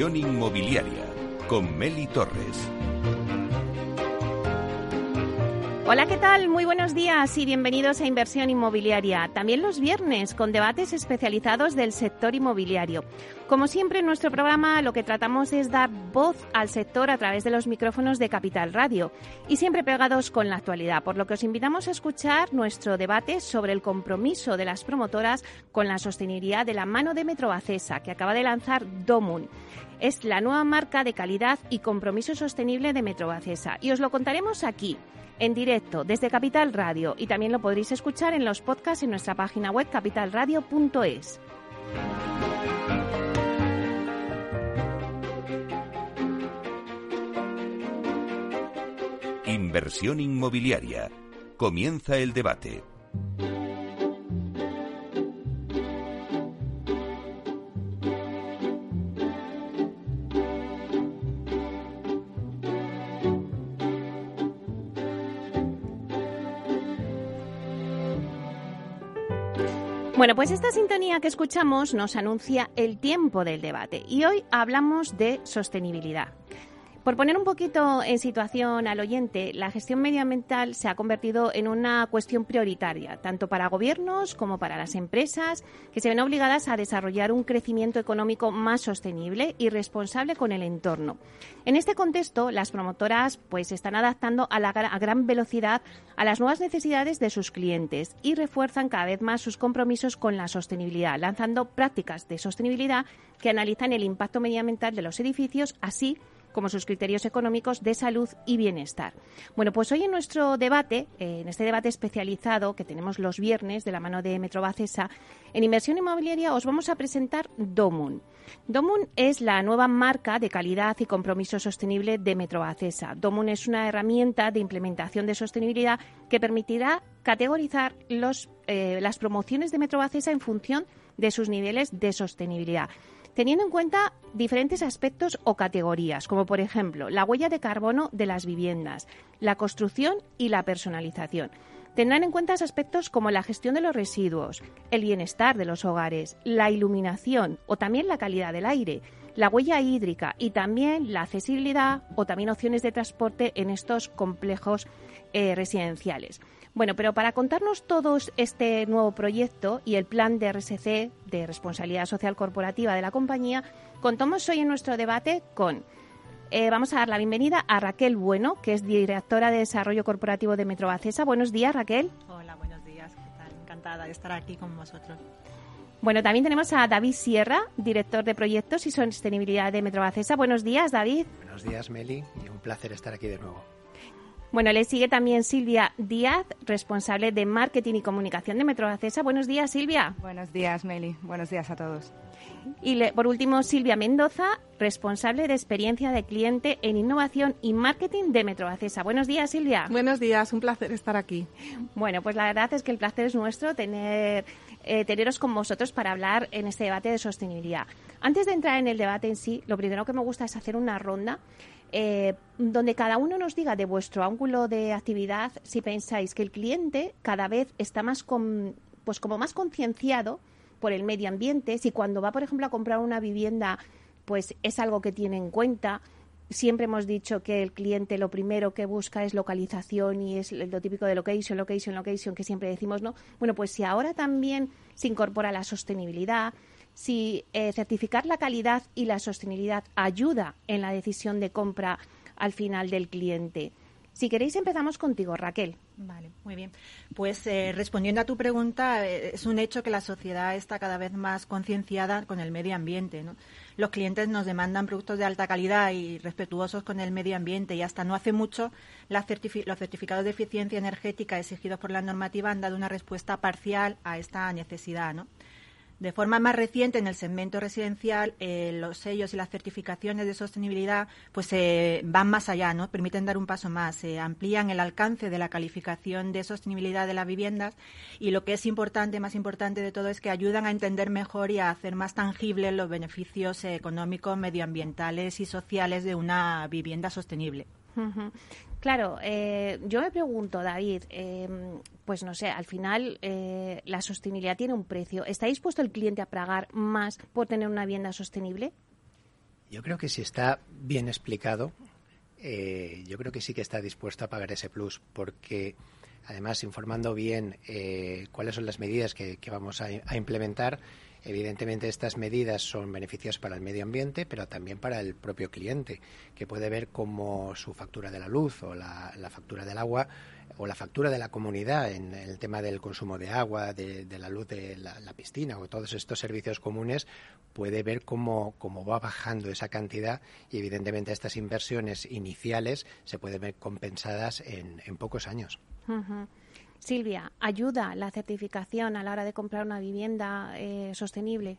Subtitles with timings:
[0.00, 1.04] Inversión inmobiliaria
[1.46, 2.70] con Meli Torres.
[5.86, 6.48] Hola, ¿qué tal?
[6.48, 9.28] Muy buenos días y bienvenidos a Inversión Inmobiliaria.
[9.34, 13.04] También los viernes con debates especializados del sector inmobiliario.
[13.46, 17.44] Como siempre en nuestro programa lo que tratamos es dar voz al sector a través
[17.44, 19.12] de los micrófonos de Capital Radio
[19.48, 23.40] y siempre pegados con la actualidad, por lo que os invitamos a escuchar nuestro debate
[23.40, 28.12] sobre el compromiso de las promotoras con la sostenibilidad de la mano de Metrobacesa que
[28.12, 29.46] acaba de lanzar Domun
[30.00, 33.78] es la nueva marca de calidad y compromiso sostenible de Metrobacesa.
[33.80, 34.96] Y os lo contaremos aquí,
[35.38, 37.14] en directo, desde Capital Radio.
[37.18, 41.40] Y también lo podréis escuchar en los podcasts en nuestra página web capitalradio.es.
[49.46, 51.10] Inversión inmobiliaria.
[51.56, 52.82] Comienza el debate.
[70.20, 75.16] Bueno, pues esta sintonía que escuchamos nos anuncia el tiempo del debate y hoy hablamos
[75.16, 76.34] de sostenibilidad.
[77.04, 81.66] Por poner un poquito en situación al oyente, la gestión medioambiental se ha convertido en
[81.66, 86.76] una cuestión prioritaria, tanto para gobiernos como para las empresas, que se ven obligadas a
[86.76, 91.16] desarrollar un crecimiento económico más sostenible y responsable con el entorno.
[91.64, 95.80] En este contexto, las promotoras pues se están adaptando a, a gran velocidad
[96.16, 100.36] a las nuevas necesidades de sus clientes y refuerzan cada vez más sus compromisos con
[100.36, 103.06] la sostenibilidad, lanzando prácticas de sostenibilidad
[103.40, 108.28] que analizan el impacto medioambiental de los edificios, así como sus criterios económicos de salud
[108.46, 109.14] y bienestar.
[109.56, 113.92] Bueno, pues hoy en nuestro debate, en este debate especializado que tenemos los viernes de
[113.92, 115.10] la mano de Metrobacesa,
[115.52, 118.22] en inversión inmobiliaria os vamos a presentar Domun.
[118.66, 123.14] Domun es la nueva marca de calidad y compromiso sostenible de Metrobacesa.
[123.16, 129.78] Domun es una herramienta de implementación de sostenibilidad que permitirá categorizar eh, las promociones de
[129.78, 130.86] Metrobacesa en función
[131.16, 132.88] de sus niveles de sostenibilidad
[133.40, 138.26] teniendo en cuenta diferentes aspectos o categorías, como por ejemplo la huella de carbono de
[138.26, 139.08] las viviendas,
[139.38, 141.50] la construcción y la personalización.
[141.94, 146.36] Tendrán en cuenta aspectos como la gestión de los residuos, el bienestar de los hogares,
[146.44, 149.00] la iluminación o también la calidad del aire,
[149.36, 154.86] la huella hídrica y también la accesibilidad o también opciones de transporte en estos complejos
[155.32, 156.42] eh, residenciales.
[156.74, 162.06] Bueno, pero para contarnos todos este nuevo proyecto y el plan de RSC, de Responsabilidad
[162.06, 163.64] Social Corporativa de la compañía,
[164.00, 165.84] contamos hoy en nuestro debate con...
[166.52, 170.56] Eh, vamos a dar la bienvenida a Raquel Bueno, que es directora de Desarrollo Corporativo
[170.56, 171.24] de Metrobacesa.
[171.24, 172.10] Buenos días, Raquel.
[172.28, 173.12] Hola, buenos días.
[173.14, 173.52] ¿Qué tal?
[173.62, 175.16] Encantada de estar aquí con vosotros.
[176.02, 180.34] Bueno, también tenemos a David Sierra, director de Proyectos y Sostenibilidad de Metrobacesa.
[180.34, 181.26] Buenos días, David.
[181.42, 183.62] Buenos días, Meli, y un placer estar aquí de nuevo.
[184.52, 189.22] Bueno, le sigue también Silvia Díaz, responsable de Marketing y Comunicación de Metrobacesa.
[189.22, 190.16] Buenos días, Silvia.
[190.18, 191.14] Buenos días, Meli.
[191.22, 192.12] Buenos días a todos.
[192.82, 198.42] Y por último, Silvia Mendoza, responsable de experiencia de cliente en innovación y marketing de
[198.42, 199.04] Metrobacesa.
[199.04, 199.86] Buenos días, Silvia.
[199.88, 201.46] Buenos días, un placer estar aquí.
[201.94, 204.44] Bueno, pues la verdad es que el placer es nuestro tener,
[204.82, 207.86] eh, teneros con vosotros para hablar en este debate de sostenibilidad.
[208.20, 210.74] Antes de entrar en el debate en sí, lo primero que me gusta es hacer
[210.74, 211.38] una ronda
[211.92, 216.50] eh, donde cada uno nos diga de vuestro ángulo de actividad si pensáis que el
[216.50, 218.24] cliente cada vez está más
[219.04, 220.40] pues como más concienciado
[220.80, 223.78] por el medio ambiente, si cuando va, por ejemplo, a comprar una vivienda,
[224.24, 226.00] pues es algo que tiene en cuenta.
[226.48, 230.80] Siempre hemos dicho que el cliente lo primero que busca es localización y es lo
[230.80, 233.14] típico de location, location, location, que siempre decimos, ¿no?
[233.38, 236.54] Bueno, pues si ahora también se incorpora la sostenibilidad,
[237.00, 241.98] si eh, certificar la calidad y la sostenibilidad ayuda en la decisión de compra
[242.36, 243.72] al final del cliente.
[244.12, 245.76] Si queréis, empezamos contigo, Raquel.
[245.96, 246.72] Vale, muy bien.
[247.14, 250.98] Pues eh, respondiendo a tu pregunta, eh, es un hecho que la sociedad está cada
[250.98, 253.24] vez más concienciada con el medio ambiente.
[253.78, 257.80] Los clientes nos demandan productos de alta calidad y respetuosos con el medio ambiente y
[257.80, 258.72] hasta no hace mucho
[259.08, 264.18] los certificados de eficiencia energética exigidos por la normativa han dado una respuesta parcial a
[264.18, 265.14] esta necesidad.
[265.14, 265.28] ¿no?
[266.00, 270.32] De forma más reciente, en el segmento residencial, eh, los sellos y las certificaciones de
[270.32, 272.90] sostenibilidad pues eh, van más allá, ¿no?
[272.90, 277.12] Permiten dar un paso más, se amplían el alcance de la calificación de sostenibilidad de
[277.12, 277.76] las viviendas
[278.18, 281.50] y lo que es importante, más importante de todo, es que ayudan a entender mejor
[281.50, 287.66] y a hacer más tangibles los beneficios económicos, medioambientales y sociales de una vivienda sostenible.
[288.80, 294.56] Claro, eh, yo me pregunto, David, em, pues no sé, al final eh, la sostenibilidad
[294.56, 295.26] tiene un precio.
[295.26, 298.72] ¿Está dispuesto el cliente a pagar más por tener una vivienda sostenible?
[299.70, 301.72] Yo creo que si está bien explicado,
[302.38, 305.76] eh, yo creo que sí que está dispuesto a pagar ese plus, porque
[306.26, 307.58] además informando bien
[308.32, 310.80] cuáles son las medidas que, vamos a implementar,
[311.24, 316.00] Evidentemente estas medidas son beneficios para el medio ambiente, pero también para el propio cliente,
[316.34, 320.08] que puede ver cómo su factura de la luz o la, factura del agua
[320.56, 324.28] o la factura de la comunidad en el tema del consumo de agua, de, la
[324.28, 327.06] luz de la, piscina o todos estos servicios comunes,
[327.52, 333.40] puede ver cómo, cómo va bajando esa cantidad y evidentemente estas inversiones iniciales se pueden
[333.42, 335.58] ver compensadas en, pocos años.
[336.80, 341.58] Silvia, ¿ayuda la certificación a la hora de comprar una vivienda eh, sostenible?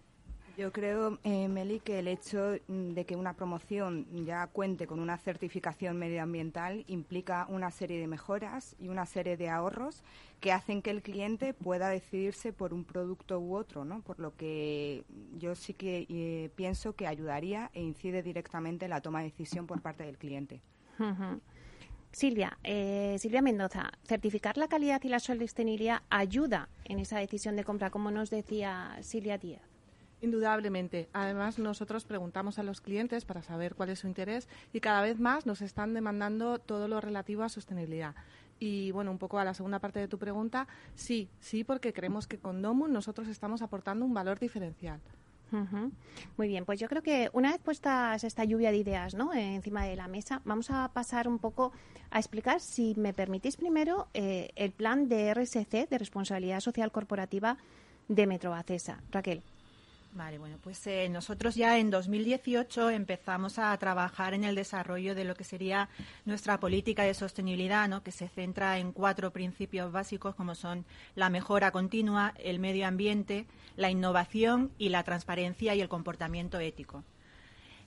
[0.58, 5.18] Yo creo, eh, Meli, que el hecho de que una promoción ya cuente con una
[5.18, 10.04] certificación medioambiental implica una serie de mejoras y una serie de ahorros
[10.42, 14.02] que hacen que el cliente pueda decidirse por un producto u otro, ¿no?
[14.02, 15.06] Por lo que
[15.38, 19.68] yo sí que eh, pienso que ayudaría e incide directamente en la toma de decisión
[19.68, 20.62] por parte del cliente.
[22.12, 27.64] Silvia, eh, Silvia Mendoza, certificar la calidad y la sostenibilidad ayuda en esa decisión de
[27.64, 29.62] compra, como nos decía Silvia Díaz.
[30.20, 31.10] Indudablemente.
[31.14, 35.20] Además, nosotros preguntamos a los clientes para saber cuál es su interés y cada vez
[35.20, 38.14] más nos están demandando todo lo relativo a sostenibilidad.
[38.60, 42.28] Y bueno, un poco a la segunda parte de tu pregunta, sí, sí, porque creemos
[42.28, 45.00] que con Domun nosotros estamos aportando un valor diferencial.
[46.38, 49.34] Muy bien, pues yo creo que una vez puestas esta lluvia de ideas ¿no?
[49.34, 51.72] encima de la mesa, vamos a pasar un poco
[52.10, 57.58] a explicar, si me permitís primero, eh, el plan de RSC, de Responsabilidad Social Corporativa
[58.08, 59.02] de Metrobacesa.
[59.12, 59.44] Raquel.
[60.14, 65.24] Vale, bueno, pues eh, nosotros ya en 2018 empezamos a trabajar en el desarrollo de
[65.24, 65.88] lo que sería
[66.26, 68.04] nuestra política de sostenibilidad, ¿no?
[68.04, 70.86] que se centra en cuatro principios básicos como son
[71.16, 73.46] la mejora continua, el medio ambiente,
[73.78, 77.06] la innovación y la transparencia y el comportamiento ético.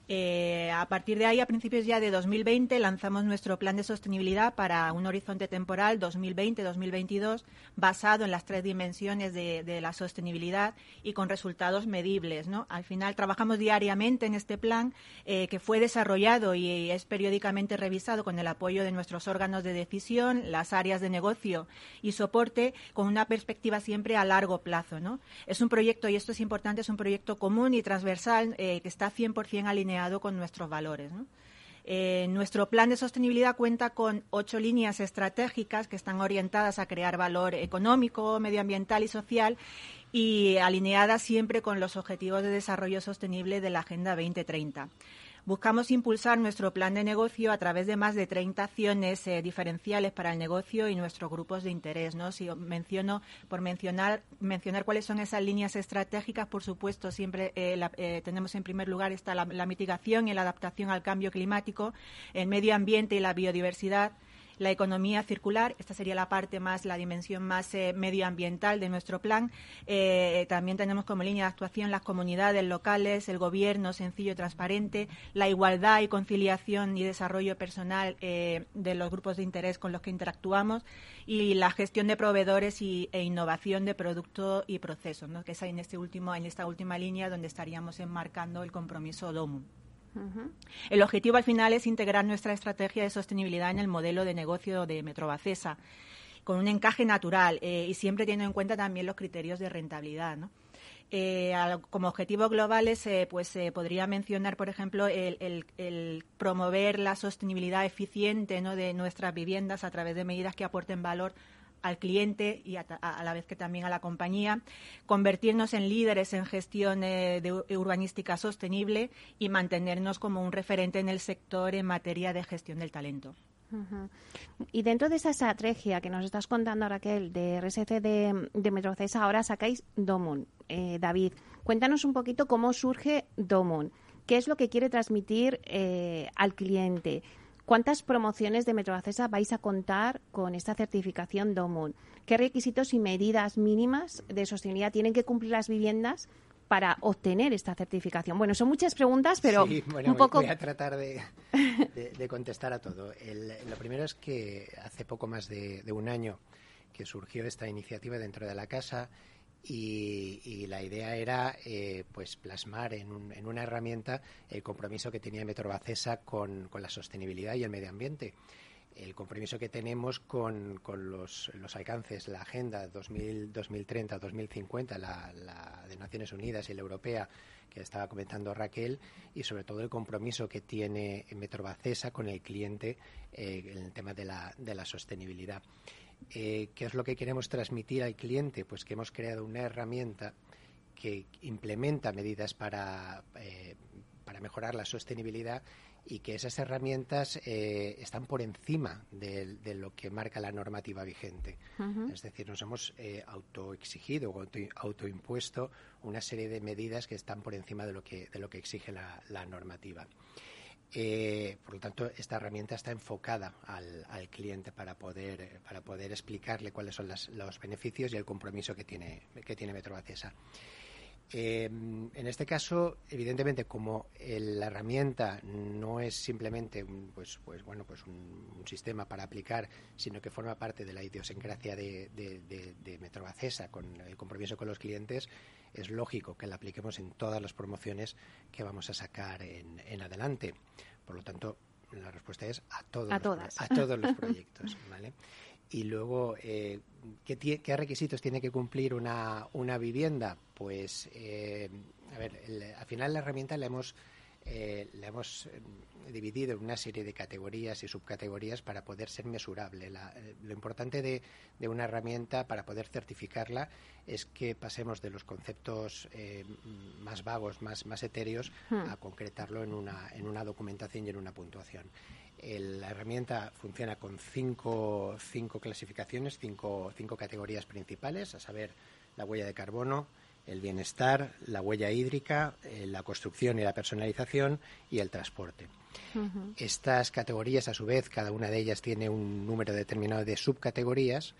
[0.07, 4.53] Eh, a partir de ahí, a principios ya de 2020, lanzamos nuestro plan de sostenibilidad
[4.53, 7.43] para un horizonte temporal 2020-2022
[7.75, 12.47] basado en las tres dimensiones de, la sostenibilidad y con resultados medibles.
[12.69, 14.93] Al final, trabajamos diariamente en este plan
[15.25, 19.73] eh, que fue desarrollado y es periódicamente revisado con el apoyo de nuestros órganos de
[19.73, 21.67] decisión, las áreas de negocio
[22.01, 24.85] y soporte con una perspectiva siempre a largo plazo.
[25.47, 28.87] Es un proyecto, y esto es importante, es un proyecto común y transversal eh, que
[28.87, 31.11] está 100% alineado con nuestros valores.
[31.87, 37.15] Eh, nuestro plan de sostenibilidad cuenta con ocho líneas estratégicas que están orientadas a crear
[37.15, 39.57] valor económico, medioambiental y social
[40.11, 44.89] y alineadas siempre con los objetivos de desarrollo sostenible de la Agenda 2030.
[45.45, 50.11] Buscamos impulsar nuestro plan de negocio a través de más de 30 acciones eh, diferenciales
[50.11, 52.15] para el negocio y nuestros grupos de interés.
[52.15, 52.31] ¿no?
[52.31, 58.23] Si menciono, por mencionar, mencionar cuáles son esas líneas estratégicas, por supuesto, siempre eh, eh,
[58.25, 61.93] tenemos en primer lugar está la, la mitigación y la adaptación al cambio climático,
[62.33, 64.13] el medio ambiente y la biodiversidad
[64.57, 69.19] la economía circular, esta sería la parte más, la dimensión más eh, medioambiental de nuestro
[69.19, 69.51] plan.
[69.87, 75.07] Eh, también tenemos como línea de actuación las comunidades locales, el gobierno sencillo y transparente,
[75.33, 80.01] la igualdad y conciliación y desarrollo personal eh, de los grupos de interés con los
[80.01, 80.83] que interactuamos
[81.25, 85.79] y la gestión de proveedores y, e innovación de producto y procesos, que es en,
[85.79, 89.61] este último, en esta última línea donde estaríamos enmarcando el compromiso DOMU.
[90.89, 94.85] El objetivo al final es integrar nuestra estrategia de sostenibilidad en el modelo de negocio
[94.85, 95.77] de Metrobacesa,
[96.43, 100.37] con un encaje natural eh, y siempre teniendo en cuenta también los criterios de rentabilidad.
[101.11, 101.53] Eh,
[101.89, 108.93] como objetivos globales, eh, pues podría mencionar, por ejemplo, el, promover la sostenibilidad eficiente de
[108.93, 111.33] nuestras viviendas a través de medidas que aporten valor
[111.85, 112.85] al cliente y a,
[113.23, 114.61] la vez que también a la compañía,
[115.05, 121.09] convertirnos en líderes en gestión eh, de urbanística sostenible y mantenernos como un referente en
[121.09, 123.35] el sector en materia de gestión del talento.
[124.71, 129.23] Y dentro de esa estrategia que nos estás contando, Raquel, de RSC de, de Metrocesa,
[129.23, 130.47] ahora sacáis Domun.
[130.69, 133.91] Eh, David, cuéntanos un poquito cómo surge Domun.
[134.25, 137.21] ¿Qué es lo que quiere transmitir eh, al cliente?
[137.65, 141.95] ¿Cuántas promociones de Metrobacesa vais a contar con esta certificación DOMUN?
[142.27, 146.29] ¿Qué requisitos y medidas mínimas de sostenibilidad tienen que cumplir las viviendas
[146.67, 148.37] para obtener esta certificación?
[148.37, 150.41] Bueno, son muchas preguntas, pero sí, bueno, un poco...
[150.41, 151.23] Voy a tratar de,
[152.15, 153.13] de, contestar a todo.
[153.13, 156.37] El, lo primero es que hace poco más de, de un año
[156.93, 159.09] que surgió esta iniciativa dentro de la casa
[159.67, 165.45] y, la idea era eh, pues plasmar en, en, una herramienta el compromiso que tenía
[165.45, 168.33] Metrobacesa con, la sostenibilidad y el medio ambiente
[168.95, 175.97] el compromiso que tenemos con, los, alcances, la Agenda 2000, 2030, 2050, la, la, de
[175.97, 177.27] Naciones Unidas y la europea
[177.69, 178.97] que estaba comentando Raquel,
[179.33, 182.97] y sobre todo el compromiso que tiene Metrobacesa con el cliente
[183.33, 185.61] eh, en el tema de la sostenibilidad.
[186.31, 188.65] Eh, ¿Qué es lo que queremos transmitir al cliente?
[188.65, 190.33] Pues que hemos creado una herramienta
[190.95, 193.75] que implementa medidas para, eh,
[194.23, 195.61] para mejorar la sostenibilidad
[196.07, 201.57] y que esas herramientas eh, están por encima de, lo que marca la normativa vigente.
[202.13, 202.93] Es decir, nos hemos
[203.25, 204.45] autoexigido o
[204.75, 205.71] autoimpuesto
[206.03, 208.91] una serie de medidas que están por encima de lo que, de lo que exige
[208.91, 210.07] la normativa.
[210.93, 216.71] Eh, por lo tanto, esta herramienta está enfocada al, cliente para poder, para poder explicarle
[216.71, 220.33] cuáles son los beneficios y el compromiso que tiene, que tiene Metrobacesa.
[221.31, 227.83] Eh, en este caso, evidentemente, como la herramienta no es simplemente un, pues, pues, bueno,
[227.83, 233.69] pues un, sistema para aplicar, sino que forma parte de la idiosincrasia de, de, Metrobacesa
[233.69, 235.29] con el compromiso con los clientes,
[235.73, 238.15] es lógico que la apliquemos en todas las promociones
[238.51, 240.55] que vamos a sacar en, en adelante.
[241.05, 241.57] Por lo tanto,
[241.91, 244.77] la respuesta es a todos, a los, a todos los proyectos.
[244.89, 245.13] ¿vale?
[245.69, 246.79] Y luego, eh,
[247.25, 250.37] ¿qué, ¿qué, requisitos tiene que cumplir una, una vivienda?
[250.53, 251.69] Pues, eh,
[252.13, 253.95] a ver, al final la herramienta la hemos
[254.47, 255.59] eh, la hemos eh,
[256.11, 259.87] dividido en una serie de categorías y subcategorías para poder ser mesurable.
[259.87, 261.23] Eh, lo importante de,
[261.67, 263.69] una herramienta para poder certificarla
[264.05, 266.07] es que pasemos de los conceptos
[266.99, 268.89] más vagos, más, más etéreos, hmm.
[268.91, 271.89] a concretarlo en una, en una documentación y en una puntuación.
[272.41, 278.71] La herramienta funciona con cinco, cinco clasificaciones, cinco, cinco categorías principales, a saber,
[279.17, 280.07] la huella de carbono,
[280.47, 284.59] el bienestar, la huella hídrica, eh, la construcción y la personalización
[284.91, 285.67] y el transporte.
[286.57, 291.35] Estas categorías, a su vez, cada una de ellas tiene un número determinado de subcategorías.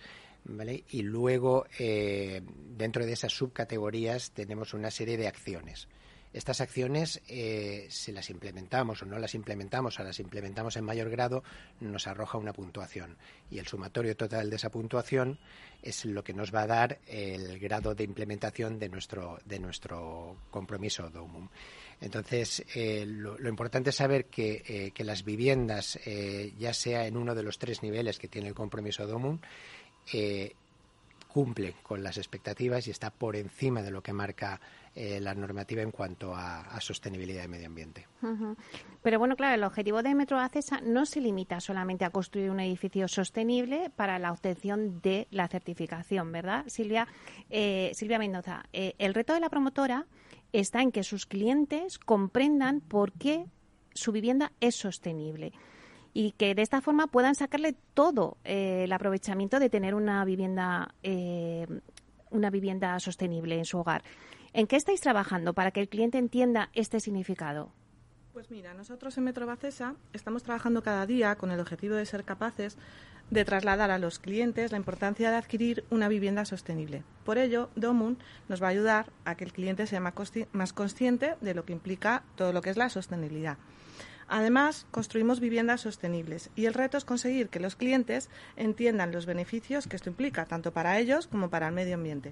[0.47, 0.83] ¿Vale?
[0.91, 2.43] Y luego, eh,
[2.77, 5.87] dentro de esas subcategorías, tenemos una serie de acciones.
[6.35, 11.09] Estas acciones, eh, si las implementamos o no las implementamos, o las implementamos en mayor
[11.09, 11.45] grado,
[11.79, 13.15] nos arroja una puntuación.
[13.49, 15.39] Y el sumatorio total de esa puntuación
[15.81, 20.35] es lo que nos va a dar el grado de implementación de nuestro, de nuestro
[20.51, 21.47] compromiso DOMUM.
[22.01, 25.97] Entonces, eh, lo, importante es saber que, eh, las viviendas,
[26.57, 29.39] ya sea en uno de los tres niveles que tiene el compromiso DOMUM,
[31.35, 34.61] cumple con las expectativas y está por encima de lo que marca
[34.97, 38.07] eh, la normativa en cuanto a, sostenibilidad y medio ambiente.
[39.01, 42.61] Pero bueno, claro, el objetivo de Metro Acesa no se limita solamente a construir un
[42.61, 47.09] edificio sostenible para la obtención de la certificación, ¿verdad, Silvia?
[47.49, 50.05] Eh, Silvia Mendoza, eh, el reto de la promotora
[50.53, 53.47] está en que sus clientes comprendan por qué
[53.93, 55.51] su vivienda es sostenible
[56.13, 60.95] y que de esta forma puedan sacarle todo el aprovechamiento de tener una vivienda
[62.31, 64.03] una vivienda sostenible en su hogar.
[64.57, 67.73] ¿En qué estáis trabajando para que el cliente entienda este significado?
[68.31, 72.23] Pues mira, nosotros en Metro Bacesa estamos trabajando cada día con el objetivo de ser
[72.23, 72.77] capaces
[73.29, 77.03] de trasladar a los clientes la importancia de adquirir una vivienda sostenible.
[77.25, 81.53] Por ello, Domun nos va a ayudar a que el cliente sea más consciente de
[81.53, 83.57] lo que implica todo lo que es la sostenibilidad.
[84.29, 89.85] Además, construimos viviendas sostenibles y el reto es conseguir que los clientes entiendan los beneficios
[89.85, 92.31] que esto implica, tanto para ellos como para el medio ambiente.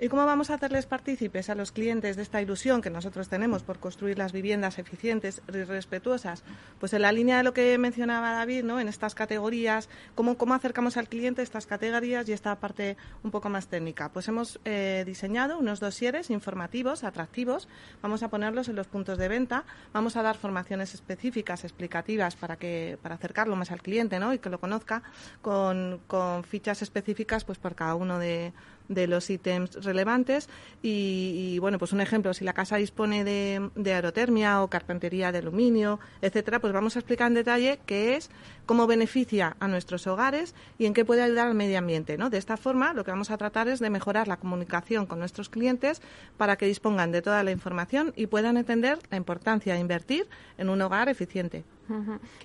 [0.00, 3.62] ¿Y cómo vamos a hacerles partícipes a los clientes de esta ilusión que nosotros tenemos
[3.62, 6.42] por construir las viviendas eficientes y respetuosas?
[6.80, 8.80] Pues en la línea de lo que mencionaba David, ¿no?
[8.80, 13.48] En estas categorías, ¿cómo, cómo acercamos al cliente estas categorías y esta parte un poco
[13.48, 14.12] más técnica?
[14.12, 17.68] Pues hemos eh, diseñado unos dosieres informativos, atractivos,
[18.02, 22.56] vamos a ponerlos en los puntos de venta, vamos a dar formaciones específicas, explicativas para
[22.56, 24.34] que para acercarlo más al cliente, ¿no?
[24.34, 25.04] Y que lo conozca
[25.42, 28.52] con, con fichas específicas pues por cada uno de
[28.88, 30.48] de los ítems relevantes
[30.82, 35.38] y, bueno, pues un ejemplo, si la casa dispone de, de, aerotermia o carpintería de
[35.38, 38.30] aluminio, etcétera, pues vamos a explicar en detalle qué es,
[38.66, 42.30] cómo beneficia a nuestros hogares y en qué puede ayudar al medio ambiente, ¿no?
[42.30, 45.48] De esta forma, lo que vamos a tratar es de mejorar la comunicación con nuestros
[45.48, 46.02] clientes
[46.36, 50.26] para que dispongan de toda la información y puedan entender la importancia de invertir
[50.58, 51.64] en un hogar eficiente.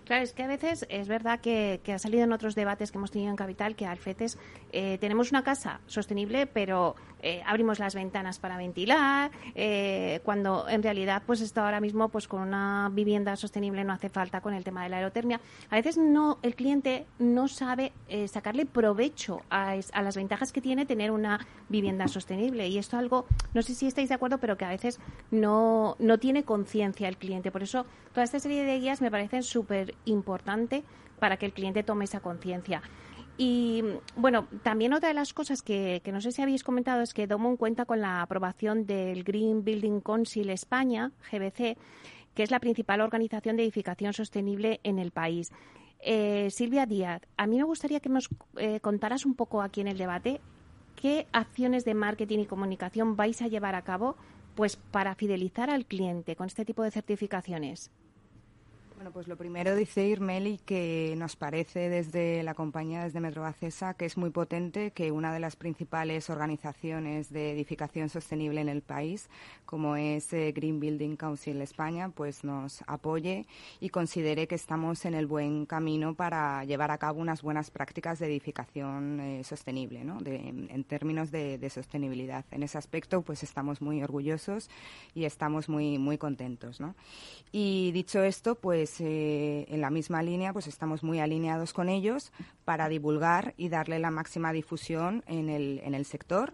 [0.05, 3.11] Claro, es que a veces es verdad que, ha salido en otros debates que hemos
[3.11, 4.37] tenido en Capital que Alfetes
[4.71, 6.95] eh, tenemos una casa sostenible, pero
[7.27, 12.27] eh, abrimos las ventanas para ventilar, eh, cuando en realidad pues está ahora mismo pues
[12.27, 15.41] con una vivienda sostenible no hace falta con el tema de la aerotermia.
[15.69, 17.91] A veces no el cliente no sabe
[18.27, 23.25] sacarle provecho a, a, las ventajas que tiene tener una vivienda sostenible y esto algo
[23.53, 27.17] no sé si estáis de acuerdo, pero que a veces no no tiene conciencia el
[27.17, 27.51] cliente.
[27.51, 30.85] Por eso toda esta serie de guías me parece súper importante
[31.19, 32.81] para que el cliente tome esa conciencia.
[33.37, 33.83] Y
[34.15, 37.55] bueno, también otra de las cosas que, no sé si habéis comentado es que Domon
[37.55, 41.77] cuenta con la aprobación del Green Building Council España, GBC,
[42.33, 45.51] que es la principal organización de edificación sostenible en el país.
[45.99, 49.87] Eh, Silvia Díaz, a mí me gustaría que nos eh, contaras un poco aquí en
[49.87, 50.41] el debate
[50.95, 54.15] qué acciones de marketing y comunicación vais a llevar a cabo
[54.55, 57.91] pues para fidelizar al cliente con este tipo de certificaciones.
[58.97, 64.05] Bueno, pues lo primero dice Irmeli que nos parece desde la compañía, desde Metrobacesa, que
[64.05, 69.29] es muy potente que una de las principales organizaciones de edificación sostenible en el país,
[69.67, 73.45] como es eh, Green Building Council España, pues nos apoye
[73.79, 78.17] y considere que estamos en el buen camino para llevar a cabo unas buenas prácticas
[78.17, 80.17] de edificación eh, sostenible, ¿no?
[80.25, 82.45] en, términos de, sostenibilidad.
[82.49, 84.71] En ese aspecto, pues estamos muy orgullosos
[85.13, 86.95] y estamos muy muy contentos, ¿no?
[87.51, 91.89] Y dicho esto, pues pues, eh, en la misma línea, pues estamos muy alineados con
[91.89, 92.31] ellos
[92.63, 96.53] para divulgar y darle la máxima difusión en el, en el sector.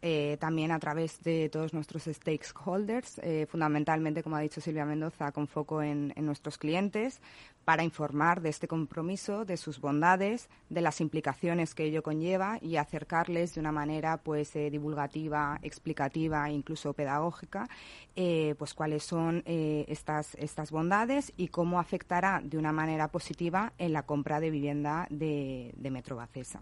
[0.00, 5.32] Eh, también a través de todos nuestros stakeholders, eh, fundamentalmente, como ha dicho Silvia Mendoza,
[5.32, 7.20] con foco en, nuestros clientes,
[7.64, 12.76] para informar de este compromiso, de sus bondades, de las implicaciones que ello conlleva y
[12.76, 17.68] acercarles de una manera pues eh, divulgativa, explicativa e incluso pedagógica,
[18.58, 24.02] pues cuáles son estas, estas bondades y cómo afectará de una manera positiva en la
[24.02, 26.60] compra de vivienda de, de Metro Bacesa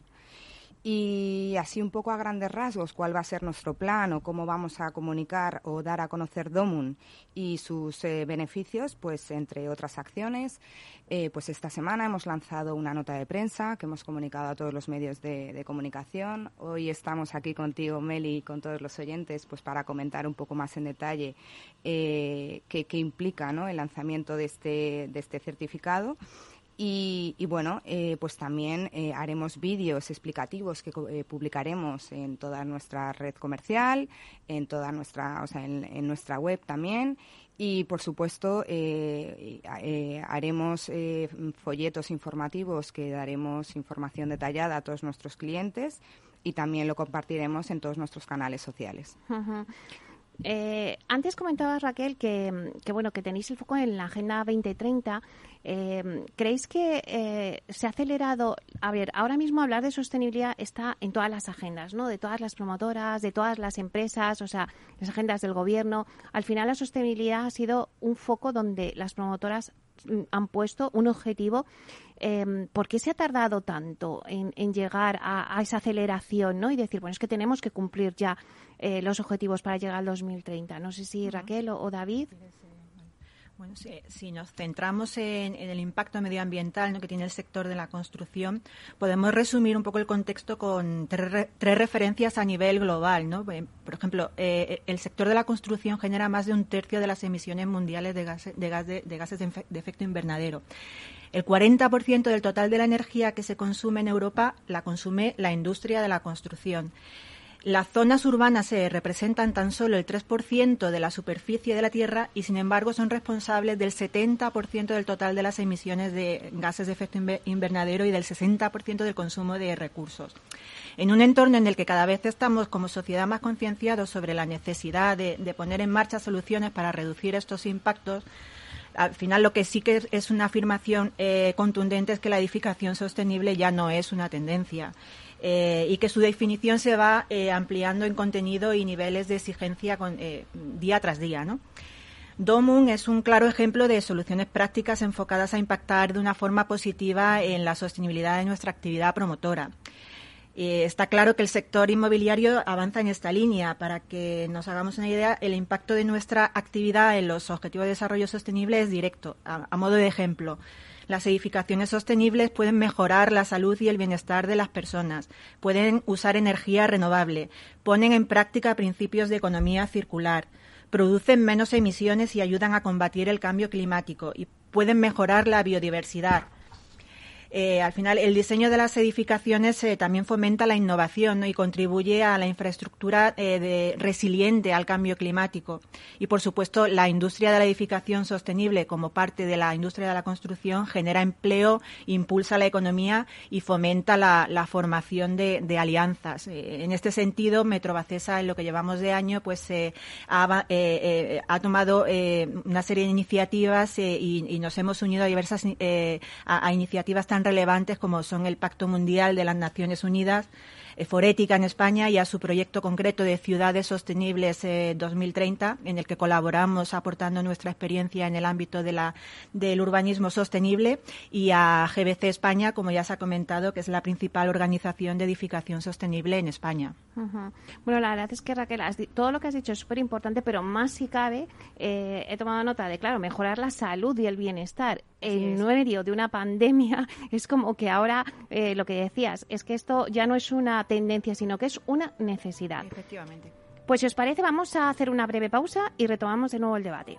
[0.89, 4.47] y así un poco a grandes rasgos cuál va a ser nuestro plan o cómo
[4.47, 6.97] vamos a comunicar o dar a conocer Domun
[7.35, 10.61] y sus eh, beneficios, pues entre otras acciones,
[11.09, 14.73] eh, pues esta semana hemos lanzado una nota de prensa que hemos comunicado a todos
[14.73, 16.53] los medios de, comunicación.
[16.59, 20.55] Hoy estamos aquí contigo, Meli, y con todos los oyentes, pues para comentar un poco
[20.55, 21.35] más en detalle
[21.83, 23.67] eh, qué, implica ¿no?
[23.67, 26.17] el lanzamiento de este, de este certificado.
[26.79, 33.15] Y, bueno, eh, pues también eh, haremos vídeos explicativos que eh, publicaremos en toda nuestra
[33.15, 34.11] red comercial,
[34.47, 37.17] en toda nuestra, o sea, en, nuestra web también.
[37.59, 38.63] Y por supuesto
[40.29, 40.91] haremos
[41.55, 46.03] folletos informativos que daremos información detallada a todos nuestros clientes
[46.43, 49.17] y también lo compartiremos en todos nuestros canales sociales.
[51.09, 52.53] Antes comentabas, Raquel, que,
[52.93, 55.23] bueno que tenéis el foco en la Agenda 2030.
[55.69, 58.55] Eh, ¿Creéis que eh, se ha acelerado?
[58.81, 62.07] A ver, ahora mismo hablar de sostenibilidad está en todas las agendas, ¿no?
[62.07, 64.69] De todas las promotoras, de todas las empresas, o sea,
[65.01, 66.07] las agendas del gobierno.
[66.33, 69.73] Al final, la sostenibilidad ha sido un foco donde las promotoras
[70.05, 71.67] mm, han puesto un objetivo
[72.19, 76.71] eh, ¿por qué se ha tardado tanto en, llegar a, esa aceleración ¿no?
[76.71, 78.39] y decir, bueno, es que tenemos que cumplir ya
[78.79, 80.79] eh, los objetivos para llegar al 2030?
[80.79, 82.29] No sé si Raquel o, David.
[83.59, 83.73] Bueno,
[84.09, 88.61] si, nos centramos en, el impacto medioambiental que tiene el sector de la construcción,
[88.99, 93.31] podemos resumir un poco el contexto con tres, referencias a nivel global.
[93.31, 93.51] ¿no?
[93.51, 97.07] Eh, por ejemplo, eh, el sector de la construcción genera más de un tercio de
[97.07, 100.61] las emisiones mundiales de, gases de efecto invernadero.
[101.33, 105.53] El 40% del total de la energía que se consume en Europa la consume la
[105.53, 106.93] industria de la construcción.
[107.67, 112.31] Las zonas urbanas se representan tan solo el 3% de la superficie de la Tierra
[112.33, 116.93] y, sin embargo, son responsables del 70% del total de las emisiones de gases de
[116.93, 120.33] efecto invernadero y del 60% del consumo de recursos.
[120.97, 124.47] En un entorno en el que cada vez estamos como sociedad más concienciados sobre la
[124.47, 128.23] necesidad de, de poner en marcha soluciones para reducir estos impactos,
[128.95, 132.95] al final lo que sí que es una afirmación eh, contundente es que la edificación
[132.97, 134.93] sostenible ya no es una tendencia.
[135.43, 139.99] Eh, y que su definición se va eh, ampliando en contenido y niveles de exigencia
[140.55, 141.45] día tras día.
[141.45, 141.61] ¿no?
[142.39, 147.43] Domun es un claro ejemplo de soluciones prácticas enfocadas a impactar de una forma positiva
[147.43, 149.71] en la sostenibilidad de nuestra actividad promotora.
[150.59, 153.77] Eh, está claro que el sector inmobiliario avanza en esta línea.
[153.79, 157.91] Para que nos hagamos una idea, el impacto de nuestra actividad en los objetivos de
[157.91, 159.37] desarrollo sostenible es directo.
[159.45, 160.59] A, modo de ejemplo,
[161.09, 165.29] las edificaciones sostenibles pueden mejorar la salud y el bienestar de las personas,
[165.61, 167.51] pueden usar energía renovable,
[167.83, 170.49] ponen en práctica principios de economía circular,
[170.91, 176.45] producen menos emisiones y ayudan a combatir el cambio climático y pueden mejorar la biodiversidad.
[177.51, 182.23] Eh, al final, el diseño de las edificaciones eh, también fomenta la innovación y contribuye
[182.23, 185.81] a la infraestructura eh, resiliente al cambio climático.
[186.19, 190.15] Y, por supuesto, la industria de la edificación sostenible, como parte de la industria de
[190.15, 196.49] la construcción, genera empleo, impulsa la economía y fomenta la, formación de, alianzas.
[196.49, 199.69] en este sentido, Metrobacesa, en lo que llevamos de año, pues
[200.29, 202.07] ha, tomado
[202.65, 205.65] una serie de iniciativas y, nos hemos unido a diversas
[206.47, 210.49] a, iniciativas tan relevantes como son el Pacto Mundial de las Naciones Unidas,
[210.97, 214.63] eh, Forética en España y a su proyecto concreto de Ciudades Sostenibles
[214.97, 219.15] 2030, eh, en el que colaboramos aportando nuestra experiencia en el ámbito de la,
[219.53, 220.99] del urbanismo sostenible,
[221.31, 225.27] y a GBC España, como ya se ha comentado, que es la principal organización de
[225.27, 226.95] edificación sostenible en España.
[227.85, 228.81] Bueno, la verdad es que Raquel,
[229.13, 232.65] todo lo que has dicho es súper importante, pero más si cabe, eh, he tomado
[232.65, 237.09] nota de, claro, mejorar la salud y el bienestar en medio de una pandemia.
[237.31, 241.35] Es como que ahora lo que decías es que esto ya no es una tendencia,
[241.35, 242.85] sino que es una necesidad.
[242.87, 243.53] Efectivamente.
[243.87, 246.83] Pues si os parece, vamos a hacer una breve pausa y retomamos de nuevo el
[246.83, 247.19] debate.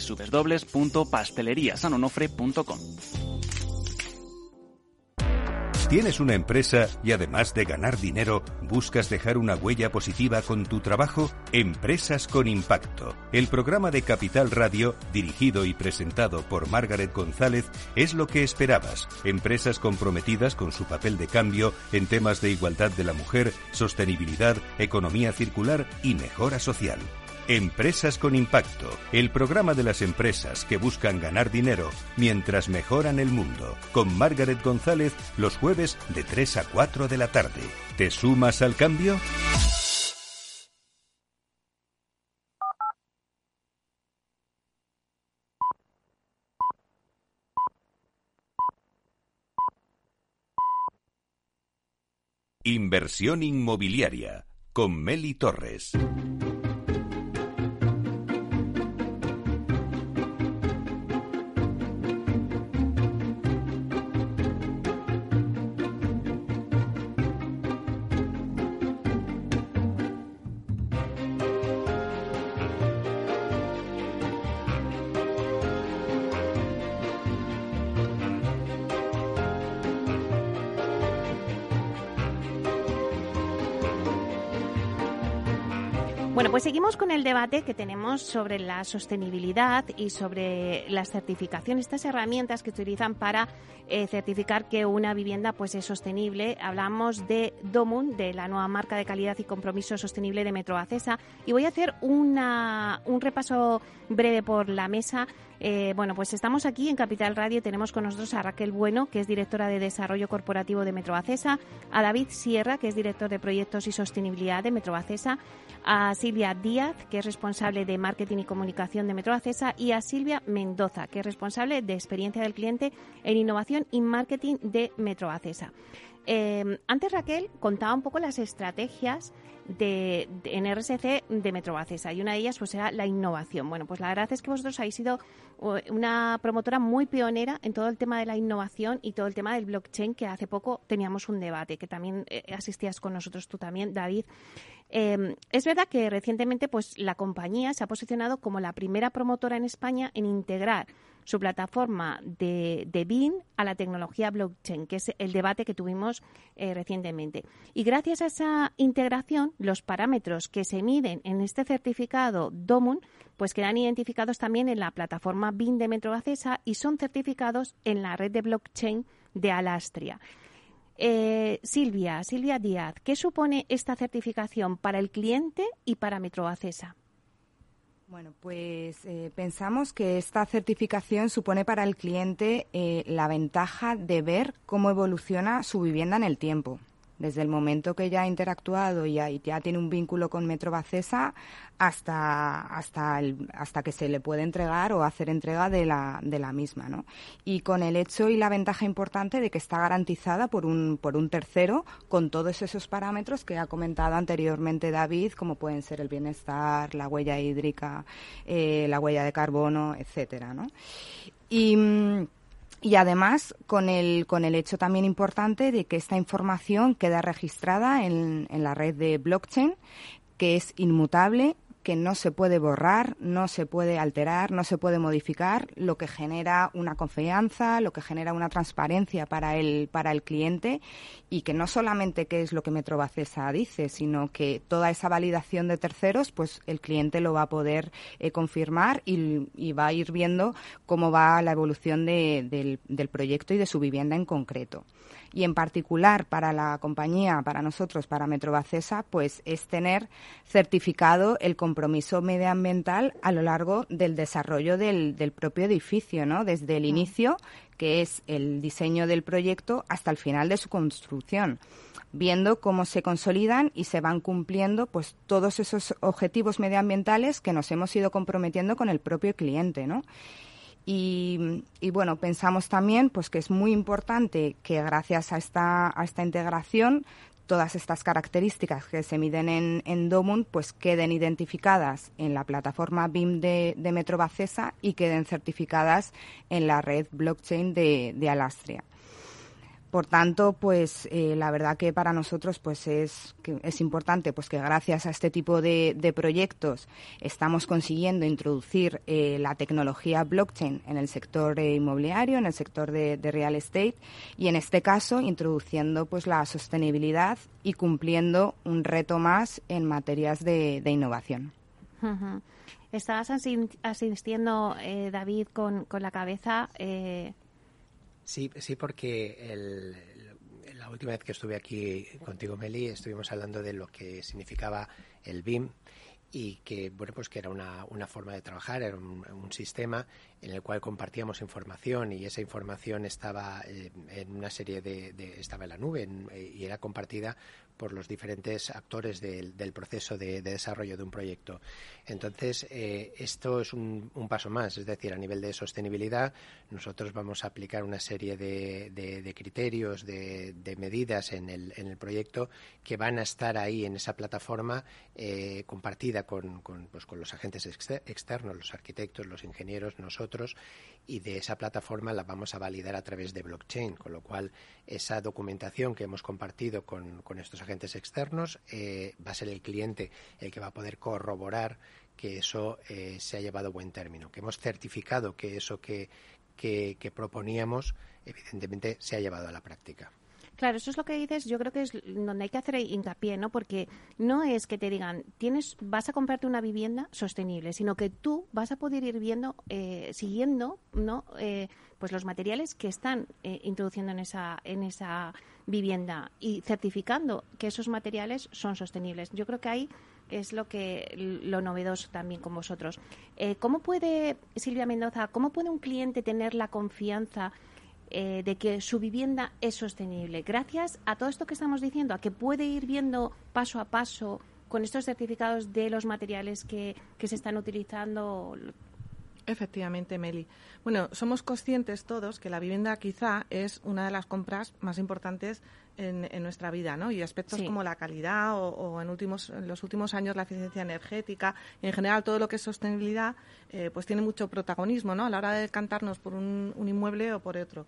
[0.00, 2.78] www.pasteleriasanonofre.com.
[5.88, 10.80] ¿Tienes una empresa y además de ganar dinero, buscas dejar una huella positiva con tu
[10.80, 11.30] trabajo?
[11.52, 13.14] Empresas con Impacto.
[13.30, 19.06] El programa de Capital Radio, dirigido y presentado por Margaret González, es lo que esperabas.
[19.22, 24.56] Empresas comprometidas con su papel de cambio en temas de igualdad de la mujer, sostenibilidad,
[24.80, 26.98] economía circular y mejora social.
[27.48, 33.28] Empresas con Impacto, el programa de las empresas que buscan ganar dinero mientras mejoran el
[33.28, 37.60] mundo, con Margaret González los jueves de 3 a 4 de la tarde.
[37.96, 39.20] ¿Te sumas al cambio?
[52.64, 55.92] Inversión inmobiliaria con Meli Torres.
[87.36, 93.46] Debate que tenemos sobre la sostenibilidad y sobre las certificaciones, estas herramientas que utilizan para
[93.88, 96.56] eh, certificar que una vivienda pues es sostenible.
[96.62, 101.18] Hablamos de Domun, de la nueva marca de calidad y compromiso sostenible de Metro Acesa,
[101.44, 105.28] y voy a hacer una, un repaso breve por la mesa
[105.60, 107.62] eh, bueno, pues estamos aquí en Capital Radio.
[107.62, 111.58] Tenemos con nosotros a Raquel Bueno, que es directora de Desarrollo Corporativo de Metroacesa,
[111.90, 115.38] a David Sierra, que es director de Proyectos y Sostenibilidad de Metroacesa,
[115.84, 120.42] a Silvia Díaz, que es responsable de Marketing y Comunicación de Metroacesa, y a Silvia
[120.46, 125.72] Mendoza, que es responsable de Experiencia del Cliente en Innovación y Marketing de Metroacesa.
[126.26, 129.32] Eh, antes Raquel contaba un poco las estrategias
[129.68, 133.68] de, en RSC de Metrobacesa y una de ellas pues era la innovación.
[133.68, 135.18] Bueno, pues la verdad es que vosotros habéis sido
[135.58, 139.54] una promotora muy pionera en todo el tema de la innovación y todo el tema
[139.54, 143.56] del blockchain que hace poco teníamos un debate que también eh, asistías con nosotros tú
[143.56, 144.24] también, David.
[144.88, 149.56] Em, es verdad que recientemente pues la compañía se ha posicionado como la primera promotora
[149.56, 150.86] en España en integrar
[151.24, 156.22] su plataforma de, de BIN a la tecnología blockchain, que es el debate que tuvimos
[156.54, 157.44] eh, recientemente.
[157.74, 163.00] Y gracias a esa integración, los parámetros que se miden en este certificado DOMUN
[163.36, 168.16] pues quedan identificados también en la plataforma BIN de Metrobacesa y son certificados en la
[168.16, 170.20] red de blockchain de Alastria.
[170.98, 176.96] Eh, Silvia, Silvia Díaz, ¿qué supone esta certificación para el cliente y para Metrobacesa?
[178.08, 184.22] Bueno, pues eh, pensamos que esta certificación supone para el cliente eh, la ventaja de
[184.22, 186.78] ver cómo evoluciona su vivienda en el tiempo
[187.18, 191.34] desde el momento que ya ha interactuado y ya, tiene un vínculo con Metro Bacesa
[191.78, 193.20] hasta hasta
[193.52, 197.04] hasta que se le puede entregar o hacer entrega de la, de la misma, ¿no?
[197.44, 201.16] Y con el hecho y la ventaja importante de que está garantizada por un por
[201.16, 206.08] un tercero con todos esos parámetros que ha comentado anteriormente David, como pueden ser el
[206.08, 208.04] bienestar, la huella hídrica,
[208.46, 210.66] eh, la huella de carbono, etcétera, ¿no?
[211.48, 212.26] Y mm,
[212.86, 218.04] y además con el, con el hecho también importante de que esta información queda registrada
[218.06, 219.74] en, en la red de blockchain,
[220.36, 224.98] que es inmutable que no se puede borrar, no se puede alterar, no se puede
[224.98, 230.24] modificar, lo que genera una confianza, lo que genera una transparencia para el, para el
[230.24, 230.80] cliente
[231.30, 235.68] y que no solamente qué es lo que Metrobacesa dice, sino que toda esa validación
[235.68, 240.10] de terceros, pues el cliente lo va a poder eh, confirmar y, va a ir
[240.10, 244.84] viendo cómo va la evolución del, del proyecto y de su vivienda en concreto.
[245.32, 250.08] Y en particular para la compañía, para nosotros, para Metrobacesa, pues es tener
[250.46, 251.75] certificado el compromiso
[252.22, 256.44] medioambiental a lo largo del desarrollo del, propio edificio, ¿no?
[256.44, 257.36] Desde el inicio,
[257.76, 261.58] que es el diseño del proyecto, hasta el final de su construcción
[262.12, 267.70] viendo cómo se consolidan y se van cumpliendo pues todos esos objetivos medioambientales que nos
[267.70, 270.02] hemos ido comprometiendo con el propio cliente, ¿no?
[270.88, 276.22] Y, bueno, pensamos también pues que es muy importante que gracias a esta, a esta
[276.22, 277.04] integración
[277.46, 283.08] todas estas características que se miden en, en Domun pues queden identificadas en la plataforma
[283.08, 286.12] BIM de, de Metrobacesa y queden certificadas
[286.50, 288.84] en la red blockchain de Alastria.
[289.90, 294.58] Por tanto, pues eh, la verdad que para nosotros pues es, es importante pues que
[294.58, 296.88] gracias a este tipo de, proyectos
[297.20, 302.90] estamos consiguiendo introducir eh, la tecnología blockchain en el sector eh, inmobiliario, en el sector
[302.90, 303.94] de, real estate
[304.36, 310.44] y en este caso introduciendo pues la sostenibilidad y cumpliendo un reto más en materias
[310.44, 311.52] de, innovación.
[312.92, 313.30] Estabas
[313.82, 314.76] asistiendo,
[315.12, 316.70] David, con, con la cabeza.
[318.26, 319.54] Sí, sí, porque
[320.74, 324.88] la última vez que estuve aquí contigo, Meli, estuvimos hablando de lo que significaba
[325.22, 325.70] el BIM
[326.32, 330.04] y que bueno pues que era una, una forma de trabajar era un, sistema
[330.42, 335.64] en el cual compartíamos información y esa información estaba eh, en una serie de, estaba
[335.64, 337.36] en la nube y era compartida
[337.76, 341.60] por los diferentes actores del, proceso de, desarrollo de un proyecto.
[342.06, 346.32] Entonces, eh, esto es un, paso más, es decir, a nivel de sostenibilidad,
[346.70, 352.48] nosotros vamos a aplicar una serie de, criterios, de, medidas en el, en el, proyecto
[352.82, 354.84] que van a estar ahí en esa plataforma
[355.14, 360.56] eh, compartida pues, con los agentes externos, los arquitectos, los ingenieros, nosotros,
[361.06, 364.52] y de esa plataforma la vamos a validar a través de blockchain, con lo cual
[364.86, 370.10] esa documentación que hemos compartido con, estos agentes externos eh, va a ser el cliente
[370.40, 371.78] el que va a poder corroborar
[372.16, 376.08] que eso eh, se ha llevado a buen término, que hemos certificado que eso que,
[376.56, 380.10] que proponíamos evidentemente se ha llevado a la práctica.
[380.56, 383.36] Claro, eso es lo que dices, yo creo que es donde hay que hacer hincapié,
[383.36, 383.50] ¿no?
[383.50, 388.08] Porque no es que te digan, tienes, vas a comprarte una vivienda sostenible, sino que
[388.08, 391.24] tú vas a poder ir viendo, eh, siguiendo, ¿no?
[391.38, 395.34] Eh, pues los materiales que están eh, introduciendo en esa, en esa
[395.66, 399.30] vivienda y certificando que esos materiales son sostenibles.
[399.32, 399.88] Yo creo que ahí
[400.30, 402.98] es lo que lo novedoso también con vosotros.
[403.60, 407.52] ¿Cómo puede, Silvia Mendoza, cómo puede un cliente tener la confianza
[408.10, 410.42] eh, de que su vivienda es sostenible.
[410.42, 414.40] Gracias a todo esto que estamos diciendo, a que puede ir viendo paso a paso
[414.68, 418.56] con estos certificados de los materiales que, que se están utilizando.
[419.46, 420.46] Efectivamente, Meli.
[420.82, 425.62] Bueno, somos conscientes todos que la vivienda quizá es una de las compras más importantes
[425.98, 427.10] en, nuestra vida, ¿no?
[427.10, 431.54] Y aspectos como la calidad o, en, últimos, en los últimos años la eficiencia energética
[431.80, 433.34] y en general todo lo que es sostenibilidad,
[433.70, 435.26] eh, pues tiene mucho protagonismo, ¿no?
[435.26, 437.86] A la hora de cantarnos por un, un inmueble o por otro.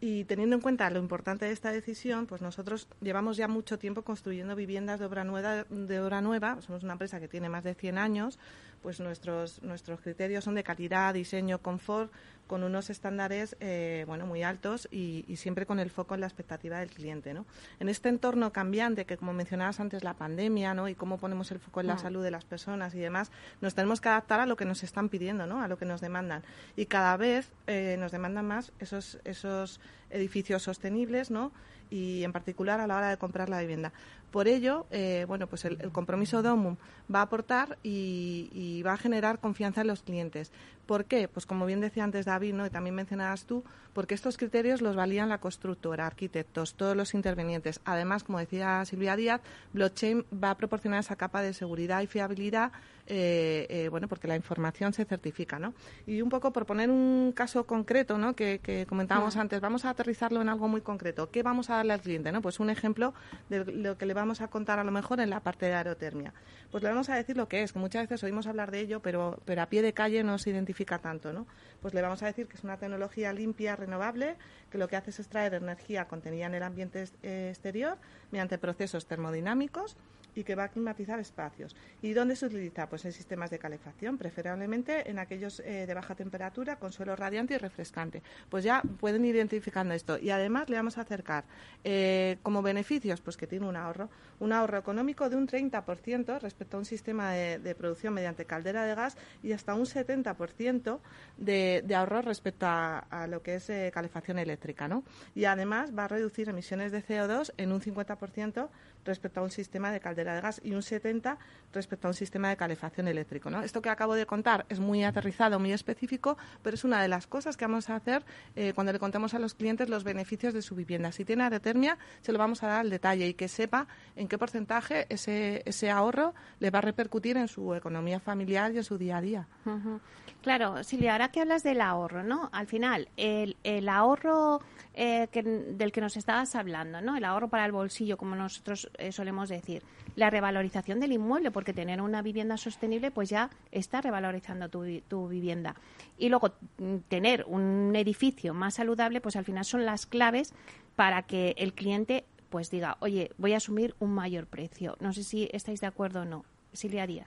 [0.00, 4.02] Y teniendo en cuenta lo importante de esta decisión, pues nosotros llevamos ya mucho tiempo
[4.02, 5.64] construyendo viviendas de obra nueva.
[5.70, 6.60] De obra nueva.
[6.60, 8.38] Somos una empresa que tiene más de 100 años,
[8.82, 12.12] pues nuestros, nuestros criterios son de calidad, diseño, confort,
[12.46, 16.78] con unos estándares eh, bueno muy altos y, siempre con el foco en la expectativa
[16.78, 17.44] del cliente ¿no?
[17.80, 20.88] en este entorno cambiante que como mencionabas antes la pandemia ¿no?
[20.88, 23.30] y cómo ponemos el foco en la salud de las personas y demás
[23.60, 25.62] nos tenemos que adaptar a lo que nos están pidiendo ¿no?
[25.62, 26.42] a lo que nos demandan
[26.76, 29.80] y cada vez eh, nos demandan más esos esos
[30.10, 31.52] edificios sostenibles ¿no?
[31.90, 33.92] y en particular a la hora de comprar la vivienda.
[34.34, 36.74] Por ello, eh, bueno, pues el, compromiso DOMUM
[37.14, 40.50] va a aportar y, va a generar confianza en los clientes.
[40.86, 41.28] ¿Por qué?
[41.28, 42.66] Pues como bien decía antes David, ¿no?
[42.66, 47.80] y también mencionabas tú, porque estos criterios los valían la constructora, arquitectos, todos los intervenientes.
[47.84, 49.40] Además, como decía Silvia Díaz,
[49.72, 52.72] blockchain va a proporcionar esa capa de seguridad y fiabilidad,
[53.06, 55.74] eh, eh, bueno, porque la información se certifica, ¿no?
[56.06, 58.34] Y un poco por poner un caso concreto, ¿no?
[58.34, 61.30] Que, comentábamos antes, vamos a aterrizarlo en algo muy concreto.
[61.30, 62.42] ¿Qué vamos a darle al cliente, no?
[62.42, 63.14] Pues un ejemplo
[63.48, 66.32] de lo que le vamos a contar a lo mejor en la parte de aerotermia.
[66.70, 69.00] Pues le vamos a decir lo que es, que muchas veces oímos hablar de ello,
[69.00, 71.46] pero, pero a pie de calle no se identifica tanto, ¿no?
[71.80, 74.36] Pues le vamos a decir que es una tecnología limpia, renovable,
[74.70, 77.98] que lo que hace es extraer energía contenida en el ambiente eh, exterior
[78.30, 79.96] mediante procesos termodinámicos
[80.34, 81.76] y que va a climatizar espacios.
[82.02, 82.88] ¿Y dónde se utiliza?
[82.88, 87.54] Pues en sistemas de calefacción, preferiblemente en aquellos eh, de baja temperatura con suelo radiante
[87.54, 88.22] y refrescante.
[88.48, 90.18] Pues ya pueden ir identificando esto.
[90.18, 91.44] Y además le vamos a acercar
[91.82, 94.08] eh, como beneficios, pues que tiene un ahorro,
[94.40, 98.94] un ahorro económico de un 30% respecto a un sistema de, producción mediante caldera de
[98.94, 101.00] gas y hasta un 70%
[101.36, 104.88] de, de ahorro respecto a, lo que es eh, calefacción eléctrica.
[104.88, 105.04] ¿no?
[105.34, 108.68] Y además va a reducir emisiones de CO2 en un 50%
[109.04, 111.38] respecto a un sistema de caldera de gas y un 70
[111.72, 113.50] respecto a un sistema de calefacción eléctrico.
[113.50, 113.62] ¿no?
[113.62, 117.26] Esto que acabo de contar es muy aterrizado, muy específico, pero es una de las
[117.26, 118.24] cosas que vamos a hacer
[118.56, 121.12] eh, cuando le contemos a los clientes los beneficios de su vivienda.
[121.12, 124.38] Si tiene aerotermia, se lo vamos a dar al detalle y que sepa en qué
[124.38, 128.98] porcentaje ese, ese ahorro le va a repercutir en su economía familiar y en su
[128.98, 129.48] día a día.
[130.42, 132.50] Claro, Silvia, ahora que hablas del ahorro, ¿no?
[132.52, 134.60] Al final, el, el ahorro
[134.92, 137.16] eh, del que nos estabas hablando, ¿no?
[137.16, 139.82] El ahorro para el bolsillo, como nosotros eh, solemos decir.
[140.16, 145.28] La revalorización del inmueble, porque tener una vivienda sostenible, pues ya está revalorizando tu, tu
[145.28, 145.74] vivienda.
[146.18, 150.54] Y luego, mm, tener un edificio más saludable, pues al final son las claves
[150.96, 152.24] para que el cliente
[152.54, 154.96] pues diga, oye, voy a asumir un mayor precio.
[155.00, 156.44] No sé si estáis de acuerdo o no.
[156.72, 157.26] Silvia Díaz.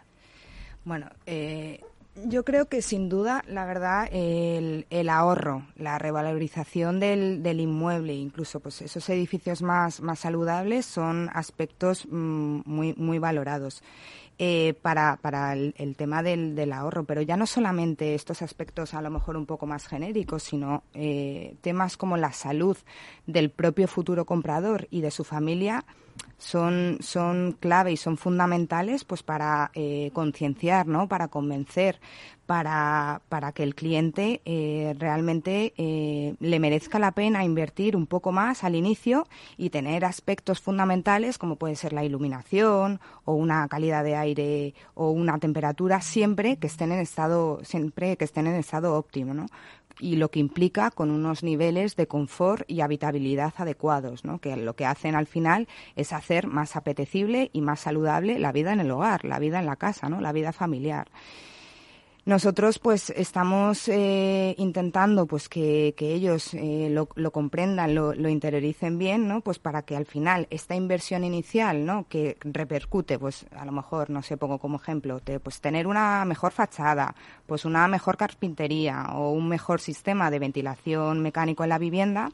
[0.86, 1.82] Bueno, eh,
[2.25, 8.60] yo creo que sin duda, la verdad, el, ahorro, la revalorización del, del, inmueble, incluso
[8.60, 13.83] pues esos edificios más, más saludables son aspectos mm, muy, muy valorados.
[14.40, 19.02] Eh, para, para el, tema del, del, ahorro, pero ya no solamente estos aspectos a
[19.02, 22.77] lo mejor un poco más genéricos, sino eh, temas como la salud
[23.25, 25.85] del propio futuro comprador y de su familia
[26.38, 31.08] son, son clave y son fundamentales pues para eh, concienciar, ¿no?
[31.08, 32.00] Para convencer,
[32.48, 38.31] para, para que el cliente eh, realmente eh, le merezca la pena invertir un poco
[38.31, 39.27] más al inicio
[39.58, 45.12] y tener aspectos fundamentales como puede ser la iluminación o una calidad de aire o
[45.12, 49.45] una temperatura siempre que estén en estado siempre que estén en estado óptimo, ¿no?
[50.00, 54.39] y lo que implica con unos niveles de confort y habitabilidad adecuados, ¿no?
[54.39, 58.71] que lo que hacen al final es hacer más apetecible y más saludable la vida
[58.71, 60.21] en el hogar, la vida en la casa, ¿no?
[60.21, 61.08] la vida familiar.
[62.28, 69.40] Nosotros pues estamos eh, intentando pues que, ellos eh, lo, comprendan, lo, interioricen bien, ¿no?
[69.40, 72.06] Pues para que al final esta inversión inicial, ¿no?
[72.10, 76.52] Que repercute, pues a lo mejor, no sé, pongo como ejemplo, pues tener una mejor
[76.52, 77.15] fachada,
[77.46, 82.34] pues una mejor carpintería o un mejor sistema de ventilación mecánico en la vivienda,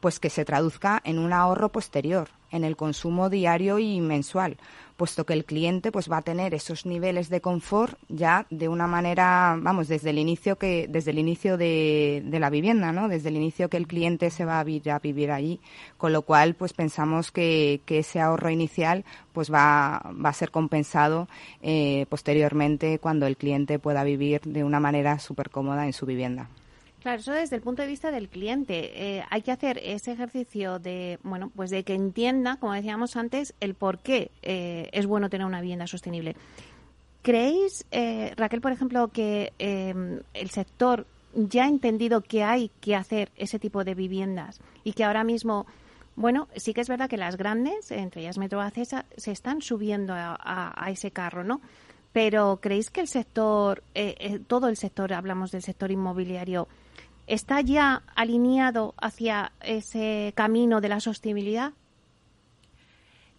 [0.00, 4.56] pues que se traduzca en un ahorro posterior, en el consumo diario y mensual
[4.96, 8.86] puesto que el cliente pues va a tener esos niveles de confort ya de una
[8.86, 13.08] manera, vamos, desde el inicio que desde el inicio de, la vivienda, ¿no?
[13.08, 15.60] Desde el inicio que el cliente se va a, vivir, a vivir allí,
[15.96, 21.28] con lo cual pues pensamos que, ese ahorro inicial pues va, va a ser compensado
[21.62, 26.50] eh, posteriormente cuando el cliente pueda vivir de una manera súper cómoda en su vivienda.
[27.06, 28.90] Claro, eso desde el punto de vista del cliente.
[29.18, 33.54] Eh, hay que hacer ese ejercicio de, bueno, pues de que entienda, como decíamos antes,
[33.60, 36.34] el por qué eh, es bueno tener una vivienda sostenible.
[37.22, 42.96] ¿Creéis, eh, Raquel, por ejemplo, que em, el sector ya ha entendido que hay que
[42.96, 45.64] hacer ese tipo de viviendas y que ahora mismo,
[46.16, 50.12] bueno, sí que es verdad que las grandes, entre ellas Metro Acesa, se están subiendo
[50.16, 51.60] a, ese carro, ¿no?
[52.12, 53.84] Pero ¿creéis que el sector,
[54.48, 56.66] todo el sector, hablamos del sector inmobiliario,
[57.26, 61.72] ¿Está ya alineado hacia ese camino de la sostenibilidad?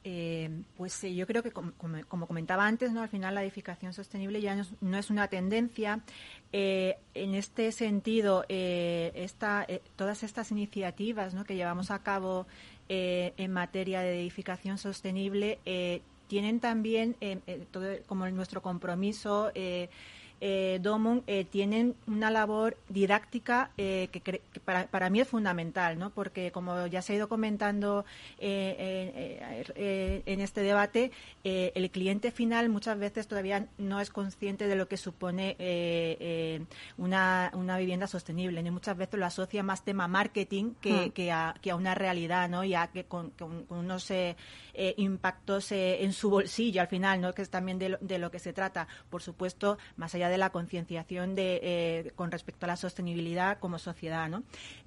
[0.09, 3.01] Eh, pues yo creo que, como, comentaba antes, ¿no?
[3.01, 5.99] al final la edificación sostenible ya no es, una tendencia.
[6.53, 9.29] Eh, en este sentido, eh,
[9.97, 12.47] todas estas iniciativas que llevamos a cabo
[12.89, 15.59] en materia de edificación sostenible
[16.29, 17.17] tienen también,
[18.05, 19.51] como nuestro compromiso,
[20.39, 26.11] eh, Domon eh, tienen una labor didáctica eh, que, para, para, mí es fundamental, ¿no?
[26.11, 28.05] porque como ya se ha ido comentando
[28.37, 31.11] eh, en este debate,
[31.43, 35.55] el cliente final muchas veces todavía no es consciente de lo que supone
[36.97, 41.11] una, una, vivienda sostenible, ni muchas veces lo asocia más tema marketing que, hmm.
[41.11, 42.63] que, a, que a, una realidad, ¿no?
[42.63, 44.11] ya que con, con, unos
[44.97, 47.33] impactos en su bolsillo al final, ¿no?
[47.33, 48.87] que es también de lo, de lo que se trata.
[49.09, 53.79] Por supuesto, más allá de la concienciación de, eh, con respecto a la sostenibilidad como
[53.79, 54.29] sociedad.
[54.29, 54.43] ¿no?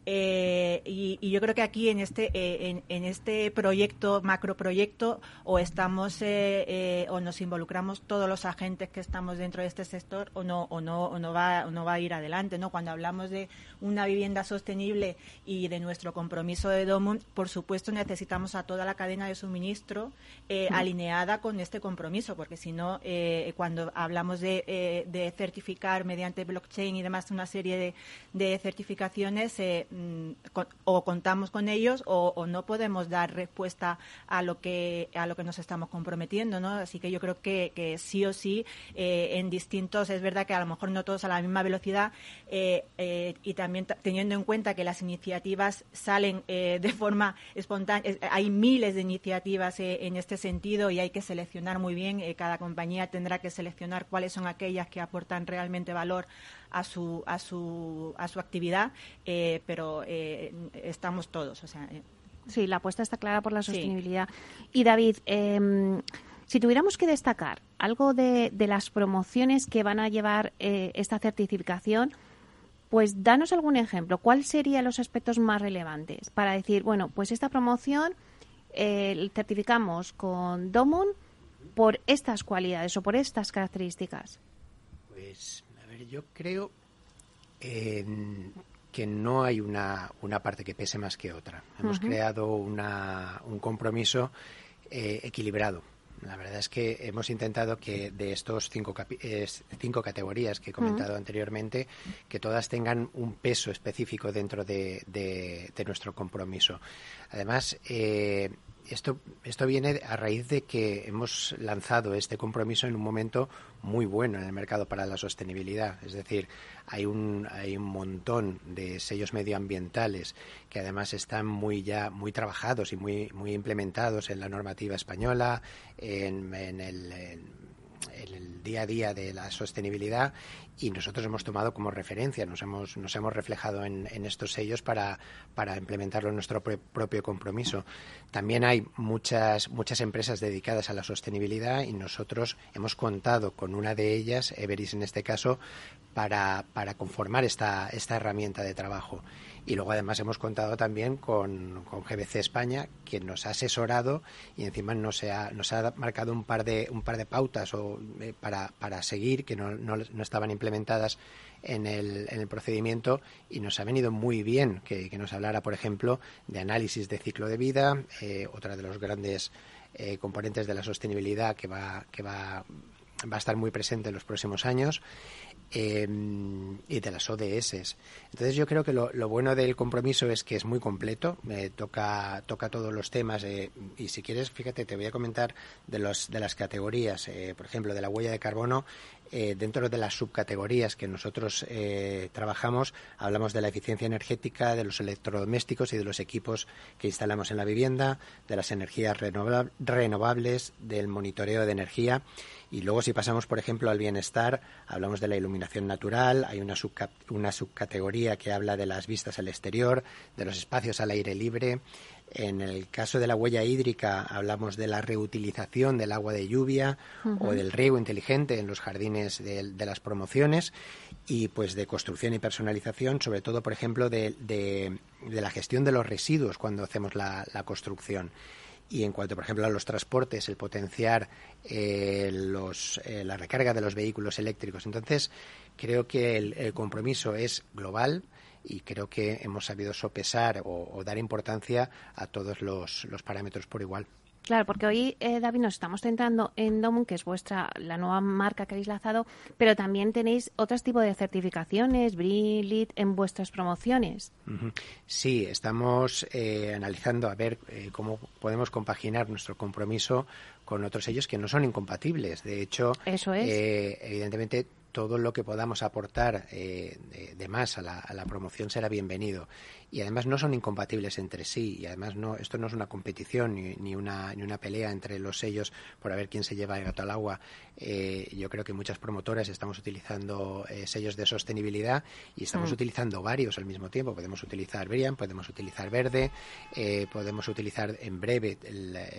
[0.06, 6.20] Eh, y, yo creo que aquí en este, eh, en, este proyecto, macroproyecto, o estamos
[7.08, 10.80] o nos involucramos todos los agentes que estamos dentro de este sector o no, o
[10.80, 12.58] no, o no, va, no va a ir adelante.
[12.58, 12.70] ¿no?
[12.70, 13.48] Cuando hablamos de
[13.80, 18.94] una vivienda sostenible y de nuestro compromiso de DOMUN, por supuesto necesitamos a toda la
[18.94, 20.12] cadena de suministro
[20.70, 23.00] alineada con este compromiso, porque si no,
[23.56, 27.94] cuando hablamos de, de certificar mediante blockchain y demás una serie
[28.32, 29.56] de, certificaciones,
[29.90, 30.32] eh, mm,
[30.84, 35.44] o contamos con ellos o, no podemos dar respuesta a lo que a lo que
[35.44, 36.70] nos estamos comprometiendo, ¿no?
[36.70, 38.64] Así que yo creo que, sí o sí
[38.94, 42.12] eh, en distintos es verdad que a lo mejor no todos a la misma velocidad
[42.48, 48.94] eh, y también teniendo en cuenta que las iniciativas salen de forma espontánea, hay miles
[48.94, 52.22] de iniciativas en este sentido y hay que seleccionar muy bien.
[52.34, 56.26] cada compañía tendrá que seleccionar cuáles son aquellas que aportan realmente valor
[56.70, 58.92] a su, a su, a su actividad,
[59.24, 61.62] eh, pero eh, estamos todos.
[61.64, 62.02] O sea, eh.
[62.46, 64.28] Sí, la apuesta está clara por la sostenibilidad.
[64.72, 66.02] Y David, em,
[66.46, 72.12] si tuviéramos que destacar algo de, de, las promociones que van a llevar esta certificación,
[72.88, 74.18] pues danos algún ejemplo.
[74.18, 78.14] ¿Cuáles serían los aspectos más relevantes para decir, bueno, pues esta promoción
[78.74, 81.08] certificamos con DOMUN
[81.74, 84.40] por estas cualidades o por estas características?
[85.08, 85.62] Pues,
[86.00, 86.70] ver, yo creo
[87.60, 91.62] que no hay una, una, parte que pese más que otra.
[91.78, 94.32] Hemos creado una, un compromiso
[94.90, 95.82] eh, equilibrado.
[96.22, 98.94] La verdad es que hemos intentado que de estos cinco,
[99.78, 101.86] cinco categorías que he comentado anteriormente,
[102.28, 106.78] que todas tengan un peso específico dentro de, de, nuestro compromiso.
[107.30, 108.50] Además, eh,
[108.88, 113.48] esto, esto viene a raíz de que hemos lanzado este compromiso en un momento
[113.82, 116.02] muy bueno en el mercado para la sostenibilidad.
[116.04, 116.48] Es decir,
[116.86, 120.34] hay un, hay un montón de sellos medioambientales
[120.68, 125.62] que además están muy ya muy trabajados y muy, muy implementados en la normativa española,
[125.96, 127.59] en, en el, en
[128.22, 130.32] el día a día de la sostenibilidad
[130.78, 135.18] y nosotros hemos tomado como referencia, nos hemos, nos hemos reflejado en, estos sellos para,
[135.54, 137.84] para, implementarlo en nuestro propio compromiso.
[138.30, 143.94] También hay muchas, muchas empresas dedicadas a la sostenibilidad y nosotros hemos contado con una
[143.94, 145.58] de ellas, Everis en este caso,
[146.14, 149.22] para, para conformar esta, esta herramienta de trabajo.
[149.66, 154.22] Y luego además hemos contado también con, con GBC España, quien nos ha asesorado
[154.56, 157.72] y encima nos ha, nos ha marcado un par de, un par de pautas
[158.20, 161.18] eh, para, para seguir que no, no, no estaban implementadas
[161.62, 163.20] en el, en el, procedimiento.
[163.48, 167.48] Y nos ha venido muy bien que, nos hablara, por ejemplo, de análisis de ciclo
[167.48, 169.52] de vida, eh, otra de los grandes
[169.94, 172.64] eh, componentes de la sostenibilidad que va, que va,
[173.30, 175.02] va a estar muy presente en los próximos años
[175.72, 177.96] Em, y de las ODS.
[178.32, 181.38] Entonces yo creo que lo, bueno del compromiso es que es muy completo,
[181.76, 185.54] toca, toca todos los temas eh, y si quieres, fíjate, te voy a comentar
[185.86, 188.84] de, los, de las categorías, eh, por ejemplo, de la huella de carbono.
[189.32, 191.64] Eh, dentro de las subcategorías que nosotros
[192.32, 196.66] trabajamos, hablamos de la eficiencia energética, de los electrodomésticos y de los equipos
[196.98, 198.18] que instalamos en la vivienda,
[198.48, 202.22] de las energías renovables, del monitoreo de energía
[202.70, 206.74] y luego si pasamos, por ejemplo, al bienestar, hablamos de la iluminación natural, hay una,
[207.30, 210.04] una subcategoría que habla de las vistas al exterior,
[210.36, 211.80] de los espacios al aire libre.
[212.32, 216.96] En el caso de la huella hídrica hablamos de la reutilización del agua de lluvia
[217.40, 220.72] o del riego inteligente en los jardines de, las promociones
[221.26, 224.96] y pues de construcción y personalización, sobre todo, por ejemplo, de, de,
[225.28, 228.30] la gestión de los residuos cuando hacemos la, la construcción.
[228.90, 231.30] Y en cuanto, por ejemplo, a los transportes, el potenciar
[231.64, 234.84] eh, los, eh, la recarga de los vehículos eléctricos.
[234.84, 235.30] Entonces,
[235.76, 238.24] creo que el, compromiso es global
[238.64, 244.06] y creo que hemos sabido sopesar o, dar importancia a todos los parámetros por igual.
[244.50, 248.20] Claro, porque hoy, eh, David, nos estamos centrando en Domum, que es vuestra la nueva
[248.20, 249.24] marca que habéis lanzado,
[249.56, 254.32] pero también tenéis otros tipos de certificaciones, Brillit, en vuestras promociones.
[255.06, 260.26] Sí, estamos eh, analizando a ver eh, cómo podemos compaginar nuestro compromiso
[260.64, 262.42] con otros sellos que no son incompatibles.
[262.42, 263.48] De hecho, Eso es.
[264.02, 266.98] evidentemente todo lo que podamos aportar de,
[267.36, 269.46] de, más a la, a la, promoción será bienvenido
[269.90, 273.54] y además no son incompatibles entre sí y además no esto no es una competición
[273.54, 276.78] ni, ni una ni una pelea entre los sellos por a ver quién se lleva
[276.78, 277.40] el gato al agua.
[277.76, 282.04] Eh, yo creo que muchas promotoras estamos utilizando eh, sellos de sostenibilidad
[282.36, 282.74] y estamos mm.
[282.74, 284.14] utilizando varios al mismo tiempo.
[284.14, 286.30] Podemos utilizar Brian podemos utilizar Verde
[286.76, 288.58] eh, podemos utilizar en breve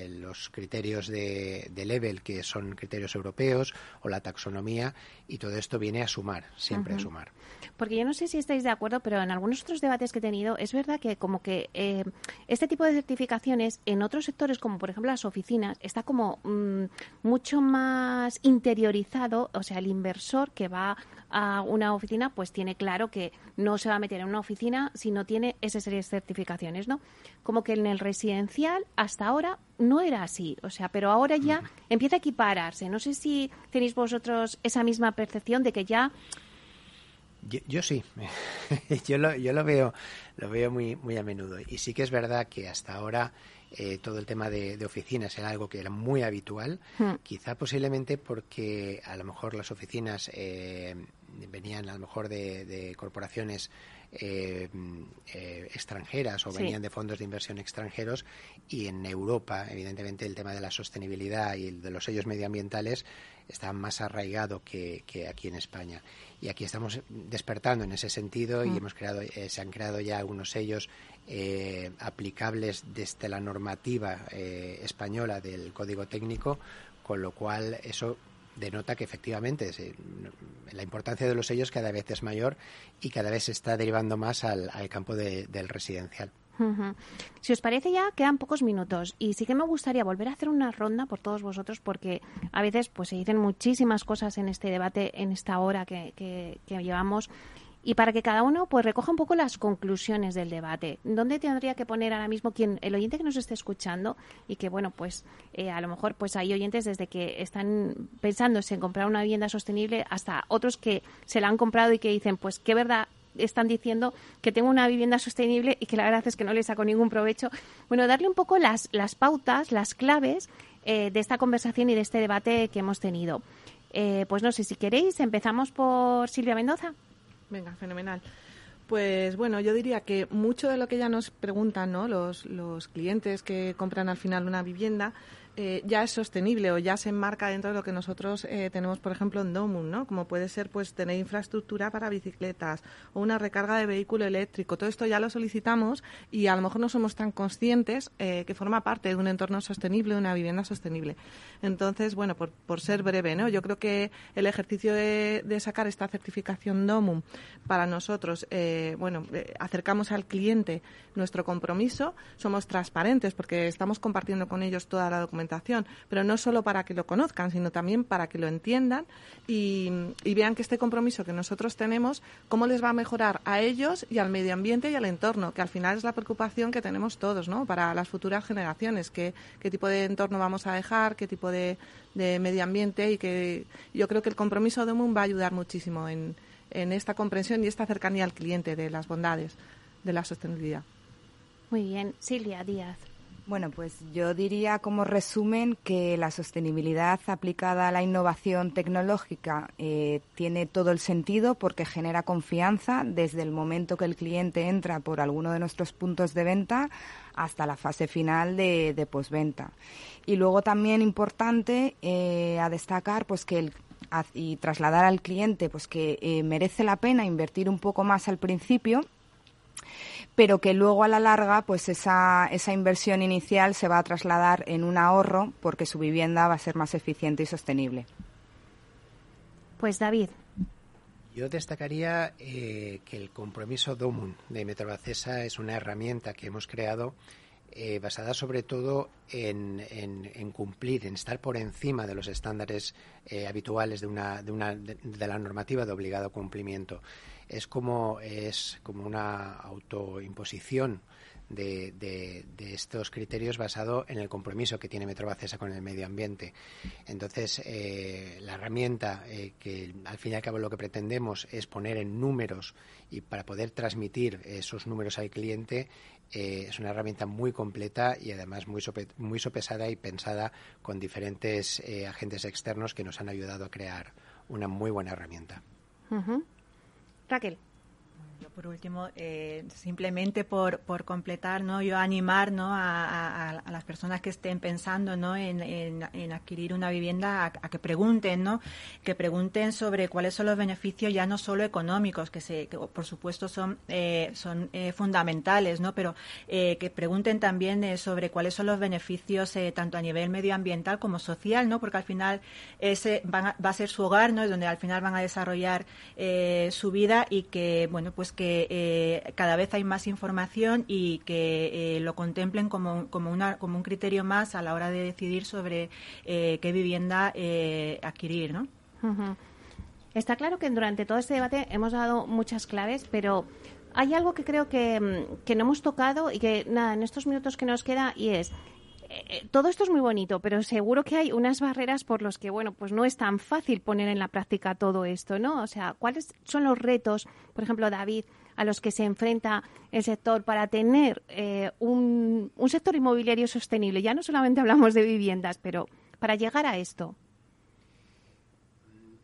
[0.09, 4.93] los criterios de, de level que son criterios europeos o la taxonomía
[5.27, 7.31] y todo esto viene a sumar siempre a sumar.
[7.77, 10.21] Porque yo no sé si estáis de acuerdo pero en algunos otros debates que he
[10.21, 12.03] tenido es verdad que como que eh,
[12.47, 16.83] este tipo de certificaciones en otros sectores, como por ejemplo las oficinas, está como mm,
[17.23, 20.97] mucho más interiorizado, o sea, el inversor que va
[21.31, 24.91] a una oficina, pues tiene claro que no se va a meter en una oficina
[24.93, 26.99] si no tiene esa serie de certificaciones, ¿no?
[27.41, 31.63] Como que en el residencial hasta ahora no era así, o sea, pero ahora ya
[31.89, 32.89] empieza a equipararse.
[32.89, 36.11] No sé si tenéis vosotros esa misma percepción de que ya
[37.41, 38.03] yo, sí,
[39.07, 39.93] yo, lo, yo lo veo,
[40.37, 41.57] lo veo muy, muy a menudo.
[41.59, 43.33] Y sí que es verdad que hasta ahora
[43.73, 47.15] eh, todo el tema de, oficinas era algo que era muy habitual, hmm.
[47.23, 50.93] quizá posiblemente porque a lo mejor las oficinas eh,
[51.47, 53.71] venían a lo mejor de, corporaciones
[54.11, 54.67] eh,
[55.73, 58.25] extranjeras o venían de fondos de inversión extranjeros
[58.67, 63.05] y en Europa, evidentemente, el tema de la sostenibilidad y de los sellos medioambientales
[63.51, 66.01] está más arraigado que, aquí en España.
[66.39, 68.77] Y aquí estamos despertando en ese sentido y mm.
[68.77, 70.89] hemos creado, eh, se han creado ya algunos sellos
[71.27, 76.59] eh, aplicables desde la normativa eh, española del Código Técnico,
[77.03, 78.17] con lo cual eso
[78.55, 79.71] denota que efectivamente
[80.71, 82.57] la importancia de los sellos cada vez es mayor
[82.99, 86.31] y cada vez se está derivando más al, campo del residencial.
[87.41, 90.49] Si os parece ya, quedan pocos minutos y sí que me gustaría volver a hacer
[90.49, 94.69] una ronda por todos vosotros porque a veces pues se dicen muchísimas cosas en este
[94.69, 97.29] debate, en esta hora que, que, llevamos
[97.83, 100.99] y para que cada uno pues recoja un poco las conclusiones del debate.
[101.03, 104.69] ¿Dónde tendría que poner ahora mismo quien el oyente que nos esté escuchando y que
[104.69, 109.07] bueno pues eh, a lo mejor pues hay oyentes desde que están pensándose en comprar
[109.07, 112.75] una vivienda sostenible hasta otros que se la han comprado y que dicen pues qué
[112.75, 113.07] verdad
[113.37, 116.63] están diciendo que tengo una vivienda sostenible y que la verdad es que no le
[116.63, 117.49] saco ningún provecho.
[117.87, 120.49] Bueno, darle un poco las, las pautas, las claves
[120.85, 123.41] eh, de esta conversación y de este debate que hemos tenido.
[123.93, 126.93] Eh, pues no sé si queréis, empezamos por Silvia Mendoza.
[127.49, 128.21] Venga, fenomenal.
[128.87, 132.07] Pues bueno, yo diría que mucho de lo que ya nos preguntan ¿no?
[132.07, 135.13] los, los clientes que compran al final una vivienda
[135.63, 138.97] eh, ya es sostenible o ya se enmarca dentro de lo que nosotros eh, tenemos,
[138.97, 140.07] por ejemplo, en Domun, ¿no?
[140.07, 142.81] Como puede ser, pues, tener infraestructura para bicicletas
[143.13, 144.75] o una recarga de vehículo eléctrico.
[144.75, 148.55] Todo esto ya lo solicitamos y a lo mejor no somos tan conscientes eh, que
[148.55, 151.15] forma parte de un entorno sostenible, de una vivienda sostenible.
[151.61, 153.47] Entonces, bueno, por, por ser breve, ¿no?
[153.47, 157.21] Yo creo que el ejercicio de, de sacar esta certificación DOMUM
[157.67, 158.47] para nosotros,
[158.97, 159.27] bueno,
[159.59, 160.81] acercamos al cliente
[161.13, 165.50] nuestro compromiso, somos transparentes porque estamos compartiendo con ellos toda la documentación
[166.09, 169.05] pero no solo para que lo conozcan, sino también para que lo entiendan
[169.47, 169.91] y,
[170.23, 174.19] vean que este compromiso que nosotros tenemos, cómo les va a mejorar a ellos y
[174.19, 177.49] al medio ambiente y al entorno, que al final es la preocupación que tenemos todos,
[177.49, 177.65] ¿no?
[177.65, 179.33] Para las futuras generaciones, qué,
[179.69, 181.77] tipo de entorno vamos a dejar, qué tipo de,
[182.15, 186.07] medio ambiente y que yo creo que el compromiso de Moon va a ayudar muchísimo
[186.07, 186.35] en,
[186.69, 189.53] en esta comprensión y esta cercanía al cliente de las bondades
[190.03, 190.83] de la sostenibilidad.
[191.69, 193.10] Muy bien, Silvia Díaz.
[193.47, 200.21] Bueno, pues yo diría como resumen que la sostenibilidad aplicada a la innovación tecnológica eh,
[200.35, 205.19] tiene todo el sentido porque genera confianza desde el momento que el cliente entra por
[205.19, 206.89] alguno de nuestros puntos de venta
[207.33, 209.71] hasta la fase final de, de posventa.
[210.25, 213.73] Y luego también importante eh, a destacar pues que el
[214.33, 218.37] y trasladar al cliente pues que eh, merece la pena invertir un poco más al
[218.37, 219.01] principio
[220.35, 224.63] pero que luego a la larga pues esa, esa inversión inicial se va a trasladar
[224.67, 228.05] en un ahorro porque su vivienda va a ser más eficiente y sostenible.
[229.79, 230.29] Pues David.
[231.35, 237.13] Yo destacaría eh, que el compromiso DOMUN de Metrobacesa es una herramienta que hemos creado
[237.73, 242.93] eh, basada sobre todo en, cumplir, en estar por encima de los estándares
[243.25, 247.01] eh, habituales de, una, de, una, de, la normativa de obligado cumplimiento
[247.47, 251.01] es como, es como una autoimposición
[251.47, 256.53] de, estos criterios basado en el compromiso que tiene Metrobacesa con el medio ambiente.
[257.05, 259.25] Entonces, eh, la herramienta
[259.59, 262.73] que al fin y al cabo lo que pretendemos es poner en números
[263.09, 265.89] y para poder transmitir esos números al cliente
[266.31, 268.81] eh, es una herramienta muy completa y además muy,
[269.17, 270.51] muy sopesada y pensada
[270.81, 274.13] con diferentes agentes externos que nos han ayudado a crear
[274.49, 275.61] una muy buena herramienta.
[277.29, 277.57] Raquel
[278.61, 281.81] por último, eh, simplemente por, por completar, ¿no?
[281.81, 282.69] Yo animar, ¿no?
[282.71, 285.35] A, las personas que estén pensando, ¿no?
[285.35, 288.61] En, en, adquirir una vivienda, a, que pregunten, ¿no?
[289.03, 293.03] Que pregunten sobre cuáles son los beneficios ya no solo económicos, que, se, que por
[293.03, 295.95] supuesto son, eh, son eh, fundamentales, ¿no?
[295.95, 296.13] Pero
[296.47, 301.79] que pregunten también sobre cuáles son los beneficios tanto a nivel medioambiental como social, ¿no?
[301.79, 302.41] Porque al final
[302.79, 304.47] ese va a ser su hogar, ¿no?
[304.47, 305.85] Donde al final van a desarrollar
[306.69, 311.97] su vida y que, bueno, pues que eh, cada vez hay más información y que
[311.97, 315.45] eh, lo contemplen como, como, una, como un criterio más a la hora de decidir
[315.45, 315.89] sobre
[316.25, 317.33] eh, qué vivienda
[318.03, 318.67] adquirir, ¿no?
[320.13, 323.45] Está claro que durante todo este debate hemos dado muchas claves, pero
[323.93, 327.27] hay algo que creo que, mm, que no hemos tocado y que, nada, en estos
[327.27, 328.51] minutos que nos queda, y es
[329.51, 332.71] todo esto es muy bonito, pero seguro que hay unas barreras por los que, bueno,
[332.73, 335.61] pues no es tan fácil poner en la práctica todo esto, ¿no?
[335.61, 338.25] O sea, ¿cuáles son los retos, por ejemplo, David,
[338.61, 344.03] a los que se enfrenta el sector para tener eh, un, un sector inmobiliario sostenible?
[344.03, 345.87] Ya no solamente hablamos de viviendas, pero
[346.19, 347.15] para llegar a esto.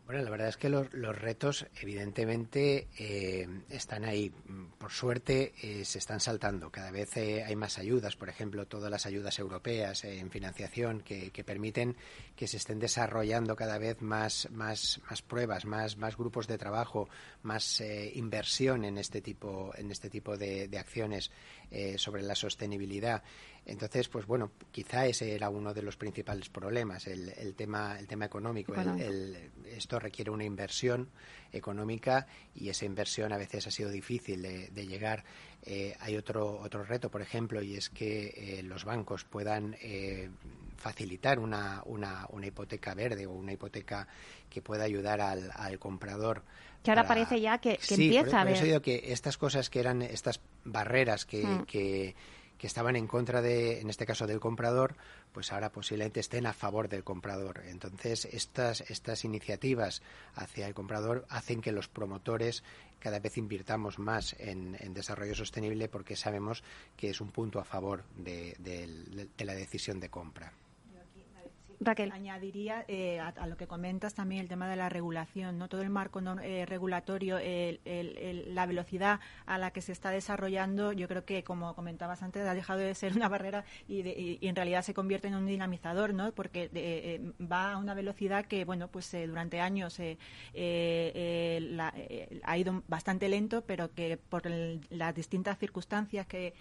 [0.07, 4.31] Bueno, la verdad es que los, retos evidentemente eh, están ahí.
[4.77, 6.71] Por suerte eh, se están saltando.
[6.71, 11.43] Cada vez eh, hay más ayudas, por ejemplo, todas las ayudas europeas en financiación que,
[11.45, 11.97] permiten
[12.37, 17.09] que se estén desarrollando cada vez más, más, más pruebas, más, más grupos de trabajo,
[17.43, 17.83] más
[18.13, 21.31] inversión en este tipo, en este tipo de, de acciones
[21.97, 23.23] sobre la sostenibilidad.
[23.67, 28.07] Entonces, pues bueno, quizá ese era uno de los principales problemas, el, el tema, el
[28.07, 28.73] tema económico.
[29.65, 31.09] esto requiere una inversión
[31.51, 35.25] económica y esa inversión a veces ha sido difícil de, llegar.
[35.65, 40.29] Eh, hay otro, otro reto, por ejemplo, y es que eh, los bancos puedan eh,
[40.77, 44.07] facilitar una, una, una, hipoteca verde o una hipoteca
[44.49, 46.41] que pueda ayudar al, al comprador.
[46.83, 48.53] Que ahora parece ya que, empieza a ver.
[48.53, 51.65] Por eso digo que estas cosas que eran estas barreras que, mm.
[51.65, 52.15] que
[52.57, 54.95] que estaban en contra de, en este caso del comprador,
[55.31, 57.61] pues ahora posiblemente estén a favor del comprador.
[57.65, 60.01] Entonces, estas, estas iniciativas
[60.35, 62.63] hacia el comprador hacen que los promotores
[62.99, 66.63] cada vez invirtamos más en, desarrollo sostenible porque sabemos
[66.95, 68.55] que es un punto a favor de
[69.37, 70.51] la decisión de compra.
[71.79, 72.11] Raquel.
[72.11, 75.91] Añadiría eh, a, lo que comentas también el tema de la regulación, no todo el
[75.91, 81.75] marco eh, regulatorio, la velocidad a la que se está desarrollando, yo creo que, como
[81.75, 85.45] comentabas antes, ha dejado de ser una barrera y, en realidad se convierte en un
[85.45, 86.31] dinamizador, ¿no?
[86.31, 90.17] Porque eh, va a una velocidad que, bueno, pues durante años ha
[92.57, 94.49] ido bastante lento, pero que por
[94.89, 96.55] las distintas circunstancias que,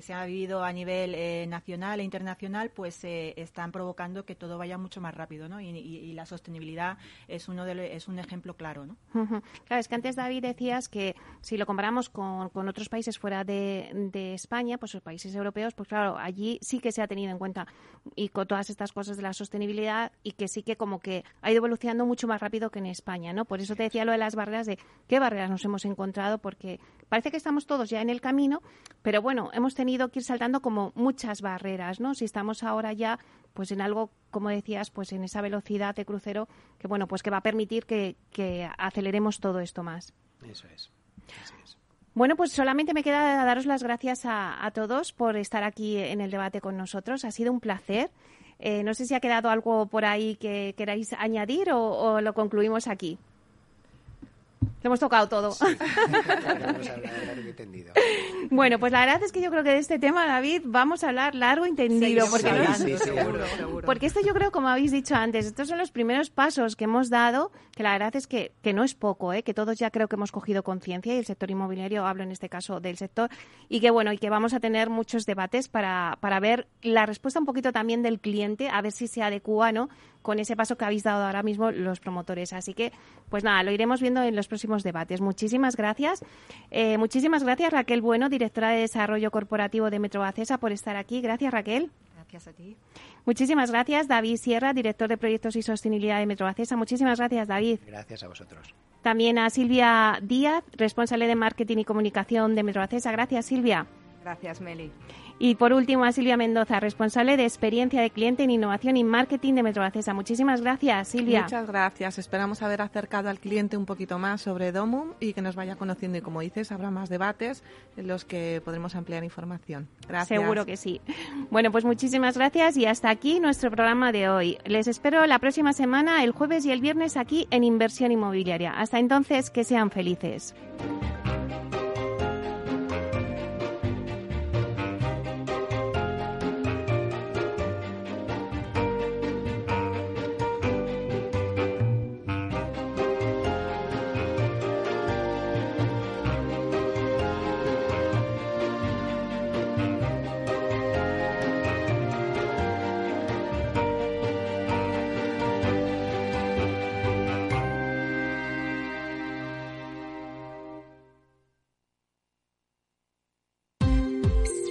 [0.00, 5.00] se han vivido a nivel nacional e internacional, pues están provocando que todo vaya mucho
[5.00, 5.60] más rápido, ¿no?
[5.60, 8.96] Y, la sostenibilidad es uno de, es un ejemplo claro, ¿no?
[9.12, 14.34] Claro, es que antes David decías que si lo comparamos con, otros países fuera de,
[14.34, 17.66] España, pues los países europeos, pues claro, allí sí que se ha tenido en cuenta
[18.16, 21.50] y con todas estas cosas de la sostenibilidad y que sí que como que ha
[21.50, 23.44] ido evolucionando mucho más rápido que en España, ¿no?
[23.44, 26.80] Por eso te decía lo de las barreras de qué barreras nos hemos encontrado porque
[27.10, 28.62] parece que estamos todos ya en el camino,
[29.02, 32.14] pero bueno, hemos tenido que ir saltando como muchas barreras, ¿no?
[32.14, 33.18] Si estamos ahora ya
[33.52, 36.48] pues en algo, como decías, pues en esa velocidad de crucero
[36.78, 38.16] que, bueno, pues que va a permitir que,
[38.78, 40.14] aceleremos todo esto más.
[40.48, 40.90] Eso es.
[42.14, 46.30] Bueno, pues solamente me queda daros las gracias a, todos por estar aquí en el
[46.30, 47.24] debate con nosotros.
[47.24, 48.10] Ha sido un placer.
[48.60, 52.86] Eh, no sé si ha quedado algo por ahí que queráis añadir o lo concluimos
[52.86, 53.18] aquí.
[54.82, 55.50] Lo hemos tocado todo.
[58.50, 61.08] bueno, pues la verdad es que yo creo que de este tema, David, vamos a
[61.08, 62.26] hablar largo y tendido.
[62.30, 62.50] porque,
[63.84, 67.10] porque esto yo creo, como habéis dicho antes, estos son los primeros pasos que hemos
[67.10, 69.42] dado, que la verdad es que, que no es poco, ¿eh?
[69.42, 72.48] que todos ya creo que hemos cogido conciencia y el sector inmobiliario, hablo en este
[72.48, 73.28] caso del sector,
[73.68, 77.38] y que bueno, y que vamos a tener muchos debates para, para ver la respuesta
[77.38, 79.90] un poquito también del cliente, a ver si se adecua, ¿no?
[80.22, 82.52] Con ese paso que habéis dado ahora mismo los promotores.
[82.52, 82.92] Así que,
[83.28, 85.20] pues nada, lo iremos viendo en los próximos debates.
[85.20, 86.24] Muchísimas gracias.
[86.70, 91.20] Eh, muchísimas gracias, Raquel Bueno, directora de Desarrollo Corporativo de Metrobacesa, por estar aquí.
[91.20, 91.90] Gracias, Raquel.
[92.14, 92.76] Gracias a ti.
[93.24, 96.76] Muchísimas gracias, David Sierra, director de Proyectos y Sostenibilidad de Metrobacesa.
[96.76, 97.80] Muchísimas gracias, David.
[97.86, 98.74] Gracias a vosotros.
[99.02, 103.10] También a Silvia Díaz, responsable de Marketing y Comunicación de Metrobacesa.
[103.12, 103.86] Gracias, Silvia.
[104.22, 104.92] Gracias, Meli.
[105.42, 109.54] Y por último, a Silvia Mendoza, responsable de experiencia de cliente en innovación y marketing
[109.54, 110.12] de Metrobacesa.
[110.12, 111.44] Muchísimas gracias, Silvia.
[111.44, 112.18] Muchas gracias.
[112.18, 116.18] Esperamos haber acercado al cliente un poquito más sobre Domum y que nos vaya conociendo.
[116.18, 117.64] Y como dices, habrá más debates
[117.96, 119.88] en los que podremos ampliar información.
[120.06, 120.38] Gracias.
[120.38, 121.00] Seguro que sí.
[121.50, 124.58] Bueno, pues muchísimas gracias y hasta aquí nuestro programa de hoy.
[124.66, 128.72] Les espero la próxima semana, el jueves y el viernes, aquí en Inversión Inmobiliaria.
[128.78, 130.54] Hasta entonces, que sean felices.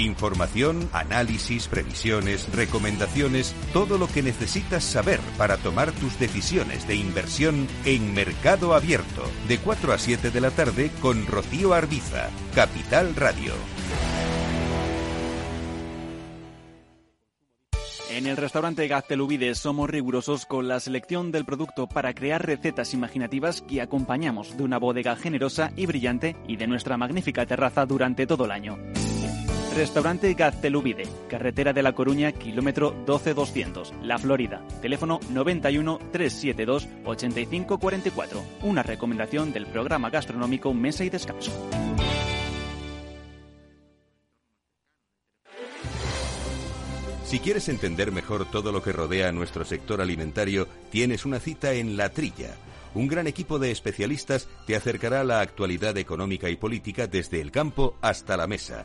[0.00, 7.68] Información, análisis, previsiones, recomendaciones, todo lo que necesitas saber para tomar tus decisiones de inversión
[7.84, 13.52] en Mercado Abierto, de 4 a 7 de la tarde con Rocío Arbiza, Capital Radio.
[18.10, 23.60] En el restaurante Gaztelubide somos rigurosos con la selección del producto para crear recetas imaginativas
[23.62, 28.46] que acompañamos de una bodega generosa y brillante y de nuestra magnífica terraza durante todo
[28.46, 28.78] el año.
[29.74, 34.66] Restaurante Gaztelubide, carretera de La Coruña, kilómetro 12200, La Florida.
[34.82, 38.42] Teléfono 91 372 8544.
[38.62, 41.52] Una recomendación del programa gastronómico Mesa y Descanso.
[47.24, 51.74] Si quieres entender mejor todo lo que rodea a nuestro sector alimentario, tienes una cita
[51.74, 52.56] en La Trilla.
[52.92, 57.52] Un gran equipo de especialistas te acercará a la actualidad económica y política desde el
[57.52, 58.84] campo hasta la mesa.